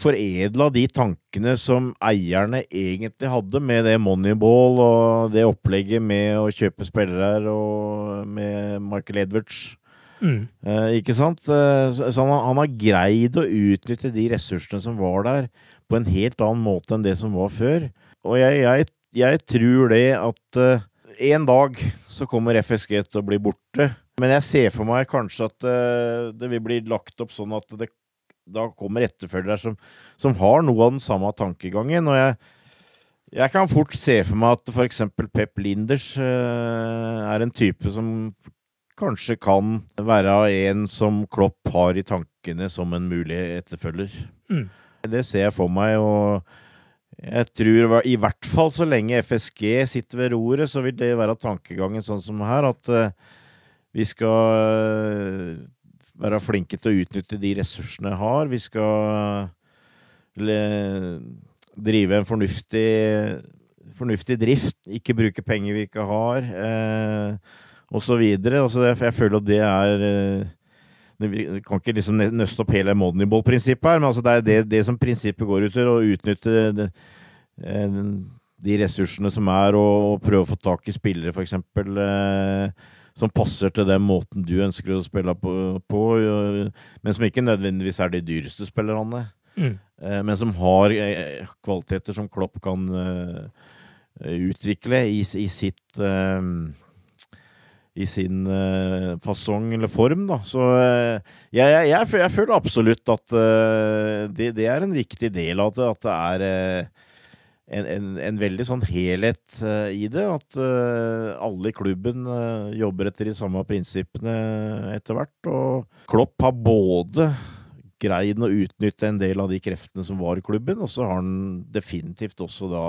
foredla 0.00 0.68
de 0.72 0.86
tankene 0.90 1.56
som 1.60 1.90
eierne 2.04 2.62
egentlig 2.66 3.30
hadde 3.30 3.60
med 3.62 3.84
det 3.88 3.98
Moneyball 4.02 4.80
og 4.84 5.34
det 5.34 5.46
opplegget 5.48 6.02
med 6.02 6.38
å 6.40 6.48
kjøpe 6.54 6.86
spillere 6.88 7.52
og 7.52 8.28
med 8.28 8.80
Michael 8.84 9.24
Edwards. 9.24 9.60
Mm. 10.20 10.44
Eh, 10.66 10.98
ikke 11.00 11.16
sant? 11.16 11.42
Eh, 11.48 11.88
så 11.96 12.10
han, 12.20 12.32
han, 12.32 12.60
har 12.60 12.78
greid 12.80 13.38
å 13.40 13.46
utnytte 13.46 14.12
de 14.14 14.28
ressursene 14.34 14.82
som 14.84 14.98
var 15.00 15.24
der, 15.26 15.50
på 15.88 15.98
en 15.98 16.08
helt 16.08 16.40
annen 16.44 16.62
måte 16.64 16.94
enn 16.96 17.04
det 17.06 17.16
som 17.20 17.34
var 17.36 17.52
før. 17.52 17.88
Og 18.28 18.36
jeg, 18.40 18.60
jeg, 18.64 18.90
jeg 19.16 19.42
tror 19.48 19.92
det 19.94 20.06
at 20.18 20.60
eh, 20.60 20.86
en 21.30 21.46
dag 21.48 21.76
så 22.08 22.28
kommer 22.28 22.58
FSG 22.60 23.02
til 23.08 23.20
å 23.20 23.26
bli 23.26 23.40
borte. 23.42 23.90
Men 24.20 24.34
jeg 24.36 24.46
ser 24.46 24.74
for 24.74 24.88
meg 24.88 25.08
kanskje 25.08 25.46
at 25.48 25.64
uh, 25.64 26.28
det 26.36 26.48
vil 26.52 26.60
bli 26.64 26.78
lagt 26.88 27.20
opp 27.24 27.32
sånn 27.32 27.54
at 27.56 27.72
det 27.80 27.88
da 28.54 28.68
kommer 28.76 29.06
etterfølgere 29.06 29.58
som, 29.62 29.76
som, 30.20 30.36
har 30.40 30.64
noe 30.66 30.86
av 30.86 30.96
den 30.96 31.02
samme 31.02 31.30
tankegangen. 31.36 32.08
Og 32.10 32.18
jeg, 32.18 32.36
jeg 33.40 33.54
kan 33.54 33.70
fort 33.70 33.96
se 33.96 34.20
for 34.26 34.40
meg 34.40 34.58
at 34.58 34.72
f.eks. 34.72 35.02
Pep 35.30 35.62
Linders 35.62 36.12
uh, 36.20 37.30
er 37.30 37.44
en 37.44 37.54
type 37.54 37.92
som 37.94 38.32
kanskje 39.00 39.38
kan 39.40 39.78
være 39.96 40.34
en 40.68 40.84
som 40.90 41.22
Klopp 41.32 41.70
har 41.72 41.96
i 41.96 42.04
tankene 42.04 42.68
som 42.72 42.92
en 42.96 43.08
mulig 43.08 43.38
etterfølger. 43.60 44.12
Mm. 44.52 44.66
Det 45.08 45.22
ser 45.24 45.46
jeg 45.46 45.56
for 45.56 45.72
meg, 45.72 45.96
og 45.96 46.42
jeg 47.20 47.48
tror 47.56 48.00
i 48.08 48.16
hvert 48.20 48.48
fall 48.48 48.72
så 48.72 48.84
lenge 48.88 49.22
FSG 49.24 49.86
sitter 49.88 50.20
ved 50.20 50.34
roret, 50.34 50.68
så 50.72 50.82
vil 50.84 50.96
det 50.96 51.14
være 51.16 51.38
tankegangen 51.40 52.04
sånn 52.04 52.20
som 52.24 52.42
her, 52.44 52.68
at 52.68 52.92
uh, 52.92 53.38
vi 53.96 54.06
skal 54.06 55.56
være 56.20 56.40
flinke 56.42 56.78
til 56.78 56.90
å 56.90 56.98
utnytte 57.04 57.38
de 57.40 57.54
ressursene 57.60 58.12
jeg 58.12 58.20
har. 58.20 58.50
Vi 58.50 58.60
skal 58.66 58.94
drive 61.80 62.20
en 62.20 62.28
fornuftig, 62.28 62.86
fornuftig 63.98 64.38
drift, 64.40 64.78
ikke 64.86 65.16
bruke 65.16 65.44
penger 65.44 65.76
vi 65.76 65.86
ikke 65.88 66.06
har, 66.06 66.38
eh, 66.44 67.36
osv. 67.90 68.22
Altså, 68.46 68.86
jeg 68.90 69.14
føler 69.14 69.36
at 69.36 69.46
det 69.46 69.60
er 69.60 70.08
eh, 70.08 70.48
Vi 71.20 71.60
kan 71.60 71.76
ikke 71.76 71.92
liksom 71.92 72.16
nøste 72.16 72.62
opp 72.62 72.70
hele 72.72 72.94
Moneyball-prinsippet 72.96 73.90
her, 73.90 73.98
men 73.98 74.06
altså 74.08 74.22
det 74.24 74.32
er 74.32 74.40
det, 74.40 74.70
det, 74.70 74.78
som 74.86 74.96
prinsippet 74.96 75.44
går 75.44 75.66
ut 75.66 75.74
til, 75.74 75.84
å 75.84 76.00
utnytte 76.00 76.86
eh, 77.60 77.98
de 78.64 78.78
ressursene 78.80 79.28
som 79.28 79.50
er, 79.52 79.76
og 79.76 80.22
prøve 80.24 80.46
å 80.46 80.48
få 80.48 80.56
tak 80.56 80.88
i 80.88 80.94
spillere, 80.96 81.34
f.eks. 81.34 81.58
Eh, 83.10 83.18
som 83.18 83.30
passer 83.30 83.70
til 83.70 83.86
den 83.88 84.02
måten 84.02 84.44
du 84.46 84.60
ønsker 84.62 84.94
å 84.94 85.04
spille 85.04 85.34
på, 85.34 85.52
på 85.90 86.02
men 87.02 87.14
som 87.14 87.24
ikke 87.26 87.44
nødvendigvis 87.44 88.00
er 88.00 88.10
de 88.10 88.22
dyreste 88.24 88.66
spillerne. 88.68 89.26
Mm. 89.56 89.78
Eh, 90.02 90.22
men 90.22 90.36
som 90.36 90.54
har 90.56 90.90
eh, 90.94 91.46
kvaliteter 91.64 92.16
som 92.16 92.28
Klopp 92.28 92.60
kan 92.62 92.86
utvikle 94.20 95.04
i, 95.08 95.20
i 95.22 95.48
sitt 95.48 96.00
i 98.00 98.06
sin 98.06 98.44
fasong 99.24 99.72
eller 99.74 99.90
form, 99.90 100.26
da. 100.28 100.38
Så 100.46 100.60
jeg, 100.60 101.22
jeg, 101.56 101.86
jeg, 101.88 102.08
jeg, 102.20 102.32
føler 102.34 102.52
absolutt 102.54 103.12
at 103.12 103.34
det, 104.36 104.50
det, 104.58 104.66
er 104.68 104.84
en 104.84 104.92
viktig 104.94 105.30
del 105.32 105.62
av 105.62 105.72
det. 105.76 105.88
At 105.88 106.04
det 106.04 106.16
er 106.16 106.90
en, 107.70 107.86
en, 107.86 108.06
en, 108.18 108.38
veldig 108.40 108.64
sånn 108.66 108.82
helhet 108.88 109.60
uh, 109.62 109.88
i 109.94 110.08
det. 110.10 110.26
At 110.26 110.58
uh, 110.58 111.38
alle 111.38 111.70
i 111.70 111.76
klubben 111.76 112.26
uh, 112.26 112.70
jobber 112.74 113.10
etter 113.10 113.30
de 113.30 113.36
samme 113.36 113.62
prinsippene 113.68 114.34
etter 114.96 115.18
hvert. 115.18 115.50
Og 115.50 115.86
Klopp 116.10 116.42
har 116.42 116.56
både 116.56 117.30
greid 118.00 118.40
å 118.40 118.48
utnytte 118.50 119.10
en 119.10 119.20
del 119.20 119.42
av 119.42 119.50
de 119.52 119.60
kreftene 119.62 120.04
som 120.06 120.18
var 120.18 120.40
i 120.40 120.44
klubben, 120.44 120.80
og 120.80 120.88
så 120.90 121.04
har 121.04 121.20
han 121.20 121.62
definitivt 121.70 122.40
også 122.40 122.70
da 122.72 122.84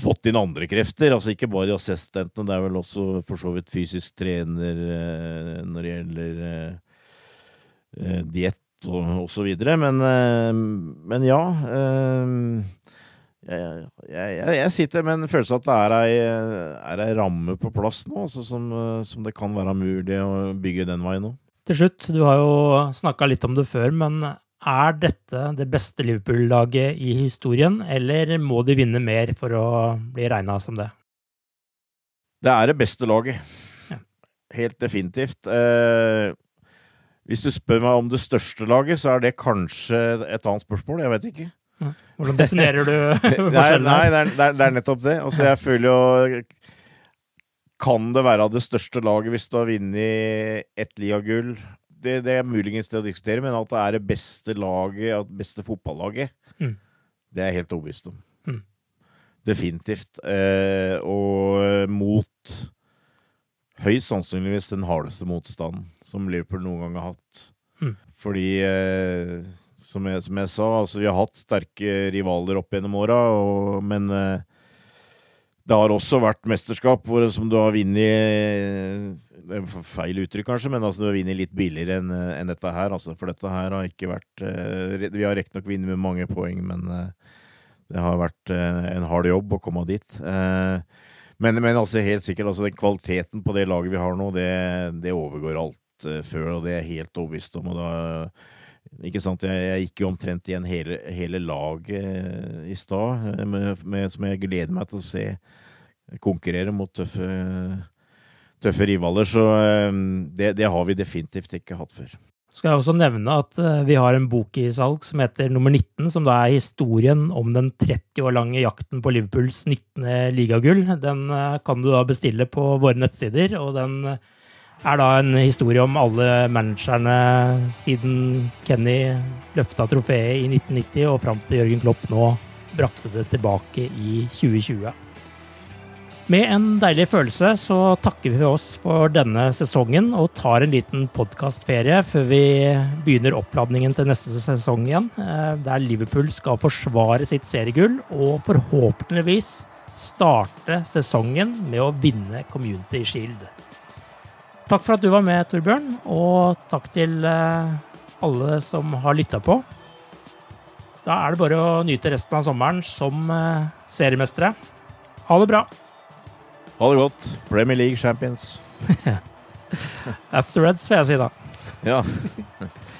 fått 0.00 0.30
inn 0.30 0.38
andre 0.40 0.68
krefter. 0.70 1.12
Altså 1.12 1.34
ikke 1.34 1.50
bare 1.50 1.68
de 1.68 1.76
assistentene, 1.76 2.46
det 2.48 2.54
er 2.56 2.64
vel 2.64 2.78
også 2.80 3.02
for 3.28 3.36
så 3.40 3.50
vidt 3.52 3.72
fysisk 3.72 4.14
trener 4.22 4.78
når 5.66 5.80
det 5.82 5.90
gjelder 5.90 6.30
diett 8.30 8.86
og, 8.86 9.02
og 9.26 9.28
så 9.28 9.42
videre. 9.44 9.74
Men, 9.82 9.98
men 11.10 11.26
ja 11.26 11.42
jeg, 13.48 13.86
jeg, 14.10 14.56
jeg, 14.58 14.72
sitter 14.74 15.04
med 15.06 15.22
en 15.22 15.30
følelse 15.30 15.56
av 15.56 15.62
at 15.62 15.68
det 15.68 15.76
er 16.12 17.02
ei, 17.06 17.14
ramme 17.16 17.56
på 17.60 17.70
plass 17.72 18.02
nå, 18.10 18.26
altså 18.26 18.44
som, 18.44 18.66
som, 19.08 19.24
det 19.24 19.32
kan 19.36 19.54
være 19.56 19.72
mulig 19.78 20.18
å 20.20 20.52
bygge 20.60 20.84
den 20.90 21.00
veien 21.06 21.24
nå. 21.24 21.32
Til 21.68 21.78
slutt, 21.82 22.10
du 22.12 22.20
har 22.26 22.40
jo 22.40 22.52
snakka 22.96 23.28
litt 23.30 23.44
om 23.46 23.56
det 23.56 23.64
før, 23.70 23.94
men 23.96 24.20
er 24.60 24.96
dette 25.00 25.44
det 25.56 25.66
beste 25.72 26.04
Liverpool-laget 26.04 26.98
i 27.00 27.14
historien, 27.22 27.80
eller 27.80 28.36
må 28.42 28.60
de 28.66 28.76
vinne 28.76 29.00
mer 29.00 29.32
for 29.38 29.56
å 29.56 29.68
bli 30.12 30.28
regna 30.28 30.58
som 30.60 30.76
det? 30.76 30.90
Det 32.44 32.52
er 32.52 32.70
det 32.70 32.76
beste 32.80 33.08
laget. 33.08 33.40
Ja. 33.88 34.00
Helt 34.56 34.76
definitivt. 34.80 35.48
Eh, 35.48 36.32
hvis 37.28 37.44
du 37.44 37.50
spør 37.54 37.82
meg 37.84 38.02
om 38.02 38.12
det 38.12 38.20
største 38.20 38.68
laget, 38.68 39.00
så 39.00 39.14
er 39.14 39.24
det 39.24 39.38
kanskje 39.40 39.98
et 40.26 40.46
annet 40.46 40.64
spørsmål. 40.64 41.04
Jeg 41.04 41.14
vet 41.14 41.28
ikke. 41.30 41.48
Hvordan 42.20 42.36
definerer 42.36 42.84
du 42.84 42.92
nei, 43.56 43.68
nei, 43.80 44.02
det 44.12 44.20
er, 44.36 44.52
det 44.58 44.64
er 44.66 44.74
nettopp 44.76 45.00
det. 45.04 45.16
Altså, 45.24 45.46
jeg 45.48 45.58
føler 45.62 45.88
jo 45.88 46.42
kan 47.80 48.10
det 48.12 48.22
være 48.26 48.48
det 48.52 48.60
største 48.60 49.00
laget 49.00 49.32
hvis 49.32 49.46
du 49.48 49.56
har 49.56 49.70
vunnet 49.70 50.66
ett 50.76 50.98
ligagull? 51.00 51.54
Det, 51.88 52.18
det 52.26 52.34
er 52.40 52.44
muligens 52.48 52.88
det 52.92 52.98
å 53.00 53.04
diskutere, 53.04 53.40
men 53.44 53.56
at 53.56 53.70
det 53.72 53.78
er 53.80 53.96
det 53.96 54.02
beste 54.08 54.52
laget, 54.56 55.28
det 55.30 55.38
beste 55.40 55.64
fotballaget, 55.66 56.32
Mm. 56.60 56.74
det 57.32 57.40
er 57.40 57.46
jeg 57.48 57.56
helt 57.62 57.72
overbevist 57.72 58.06
om. 58.10 58.18
Mm. 58.44 58.58
Definitivt. 59.48 60.18
Eh, 60.28 60.98
og 61.00 61.88
mot 61.88 62.52
høyst 63.80 64.10
sannsynligvis 64.12 64.68
den 64.74 64.84
hardeste 64.84 65.24
motstanden 65.28 65.86
som 66.04 66.28
Liverpool 66.28 66.60
noen 66.66 66.82
gang 66.84 66.98
har 67.00 67.14
hatt. 67.14 67.46
Mm. 67.80 67.94
Fordi, 68.20 68.46
eh, 68.60 69.38
som, 69.90 70.06
jeg, 70.06 70.22
som 70.26 70.38
jeg 70.40 70.52
sa, 70.52 70.68
altså 70.80 71.02
vi 71.02 71.08
har 71.10 71.18
hatt 71.18 71.38
sterke 71.38 71.98
rivaler 72.14 72.60
opp 72.60 72.72
gjennom 72.74 72.94
åra, 73.00 73.18
men 73.82 74.06
eh, 74.14 74.46
det 75.70 75.76
har 75.76 75.92
også 75.92 76.18
vært 76.22 76.48
mesterskap 76.50 77.04
hvor, 77.06 77.26
som 77.30 77.50
du 77.50 77.54
har 77.60 77.70
vunnet 77.74 79.20
Det 79.46 79.58
er 79.60 79.84
feil 79.86 80.22
uttrykk, 80.24 80.48
kanskje, 80.48 80.72
men 80.72 80.82
altså, 80.82 81.04
du 81.04 81.10
har 81.10 81.18
vunnet 81.18 81.38
litt 81.38 81.52
billigere 81.54 82.00
enn 82.00 82.10
en 82.10 82.50
dette 82.50 82.72
her. 82.74 82.90
Altså, 82.96 83.14
for 83.18 83.30
dette 83.30 83.52
her 83.52 83.76
har 83.76 83.86
ikke 83.86 84.10
vært 84.10 84.42
eh, 84.46 85.06
Vi 85.12 85.26
har 85.26 85.36
riktignok 85.38 85.68
vunnet 85.68 85.92
med 85.92 86.02
mange 86.02 86.26
poeng, 86.30 86.64
men 86.72 86.90
eh, 86.90 87.36
det 87.90 88.02
har 88.02 88.18
vært 88.20 88.54
eh, 88.54 88.90
en 88.96 89.06
hard 89.10 89.30
jobb 89.30 89.56
å 89.56 89.60
komme 89.62 89.84
dit. 89.88 90.16
Eh, 90.18 91.06
men, 91.40 91.60
men 91.62 91.78
altså, 91.78 92.02
helt 92.04 92.26
sikkert, 92.26 92.50
altså, 92.50 92.66
den 92.66 92.78
kvaliteten 92.78 93.44
på 93.44 93.54
det 93.56 93.68
laget 93.70 93.94
vi 93.94 94.00
har 94.00 94.18
nå, 94.18 94.30
det, 94.34 94.50
det 95.04 95.14
overgår 95.16 95.60
alt 95.60 96.08
eh, 96.08 96.22
før, 96.26 96.56
og 96.56 96.66
det 96.66 96.74
er 96.74 96.82
jeg 96.82 97.00
helt 97.00 97.22
overbevist 97.22 97.60
om. 97.60 97.70
og 97.72 97.78
da 97.80 97.90
ikke 98.98 99.22
sant, 99.22 99.44
Jeg, 99.46 99.66
jeg 99.70 99.86
gikk 99.86 100.02
jo 100.02 100.10
omtrent 100.10 100.50
igjen 100.50 100.66
hele, 100.68 100.98
hele 101.14 101.40
laget 101.42 102.00
eh, 102.00 102.72
i 102.72 102.76
stad, 102.78 103.30
eh, 103.38 104.08
som 104.10 104.26
jeg 104.26 104.42
gleder 104.42 104.74
meg 104.74 104.90
til 104.90 104.98
å 105.00 105.04
se 105.04 105.26
konkurrere 106.20 106.74
mot 106.74 106.90
tøffe, 106.90 107.28
tøffe 108.60 108.88
rivaler. 108.90 109.28
Så 109.28 109.46
eh, 109.60 109.94
det, 110.36 110.56
det 110.58 110.68
har 110.74 110.84
vi 110.88 110.98
definitivt 110.98 111.54
ikke 111.60 111.78
hatt 111.78 111.94
før. 111.94 112.18
Skal 112.50 112.72
jeg 112.72 112.80
også 112.80 112.96
nevne 112.98 113.36
at 113.44 113.60
vi 113.86 113.94
har 113.94 114.16
en 114.18 114.26
bok 114.28 114.58
i 114.58 114.66
salg 114.74 115.04
som 115.06 115.20
heter 115.22 115.52
Nummer 115.54 115.70
19, 115.70 116.10
som 116.10 116.26
da 116.26 116.40
er 116.42 116.56
historien 116.56 117.28
om 117.30 117.52
den 117.54 117.68
30 117.78 118.26
år 118.26 118.34
lange 118.34 118.58
jakten 118.58 118.98
på 119.04 119.12
Liverpools 119.14 119.62
19. 119.68 120.34
ligagull. 120.34 120.82
Den 120.98 121.22
kan 121.62 121.80
du 121.80 121.92
da 121.94 122.02
bestille 122.08 122.48
på 122.50 122.64
våre 122.82 122.98
nettsider, 122.98 123.54
og 123.62 123.78
den 123.78 124.18
er 124.80 125.00
da 125.00 125.10
en 125.20 125.34
historie 125.36 125.82
om 125.82 125.98
alle 126.00 126.48
managerne 126.52 127.16
siden 127.76 128.48
Kenny 128.64 129.12
løfta 129.58 129.86
trofeet 129.90 130.40
i 130.40 130.48
1990 130.48 131.10
og 131.10 131.20
fram 131.24 131.42
til 131.48 131.60
Jørgen 131.60 131.84
Klopp 131.84 132.08
nå 132.12 132.32
brakte 132.78 133.12
det 133.12 133.26
tilbake 133.32 133.88
i 133.90 134.24
2020. 134.30 134.92
Med 136.30 136.46
en 136.46 136.66
deilig 136.78 137.08
følelse 137.10 137.56
så 137.58 137.76
takker 138.04 138.36
vi 138.38 138.44
oss 138.46 138.68
for 138.78 139.10
denne 139.10 139.48
sesongen 139.56 140.12
og 140.14 140.30
tar 140.38 140.62
en 140.62 140.70
liten 140.70 141.08
podkastferie 141.10 141.98
før 142.06 142.28
vi 142.30 142.44
begynner 143.02 143.34
oppladningen 143.34 143.96
til 143.98 144.06
neste 144.06 144.30
sesong 144.36 144.86
igjen, 144.86 145.08
eh, 145.18 145.56
der 145.64 145.82
Liverpool 145.82 146.30
skal 146.30 146.60
forsvare 146.62 147.26
sitt 147.26 147.50
seriegull 147.50 147.98
og 148.14 148.44
forhåpentligvis 148.46 149.50
starte 149.98 150.84
sesongen 150.86 151.56
med 151.66 151.82
å 151.82 151.90
vinne 151.98 152.46
Community 152.52 153.02
Shield. 153.02 153.59
Takk 154.70 154.84
for 154.86 154.94
at 154.94 155.02
du 155.02 155.08
var 155.10 155.24
med, 155.26 155.48
Torbjørn, 155.50 155.86
og 156.06 156.54
takk 156.70 156.84
til 156.94 157.24
eh, 157.26 157.70
alle 158.22 158.58
som 158.62 158.92
har 159.02 159.16
lytta 159.18 159.40
på. 159.42 159.56
Da 161.02 161.16
er 161.24 161.34
det 161.34 161.40
bare 161.40 161.58
å 161.58 161.80
nyte 161.82 162.12
resten 162.12 162.36
av 162.38 162.44
sommeren 162.46 162.78
som 162.86 163.32
eh, 163.34 163.64
seriemestere. 163.90 164.52
Ha 165.26 165.38
det 165.42 165.48
bra! 165.50 165.64
Ha 166.78 166.90
det 166.92 167.00
godt. 167.00 167.26
Premier 167.48 167.80
League 167.80 167.98
champions. 167.98 168.60
The 170.30 170.62
Reds, 170.62 170.86
vil 170.86 171.00
jeg 171.00 171.08
si 171.10 171.18
da. 171.18 171.28
Ja. 171.90 171.98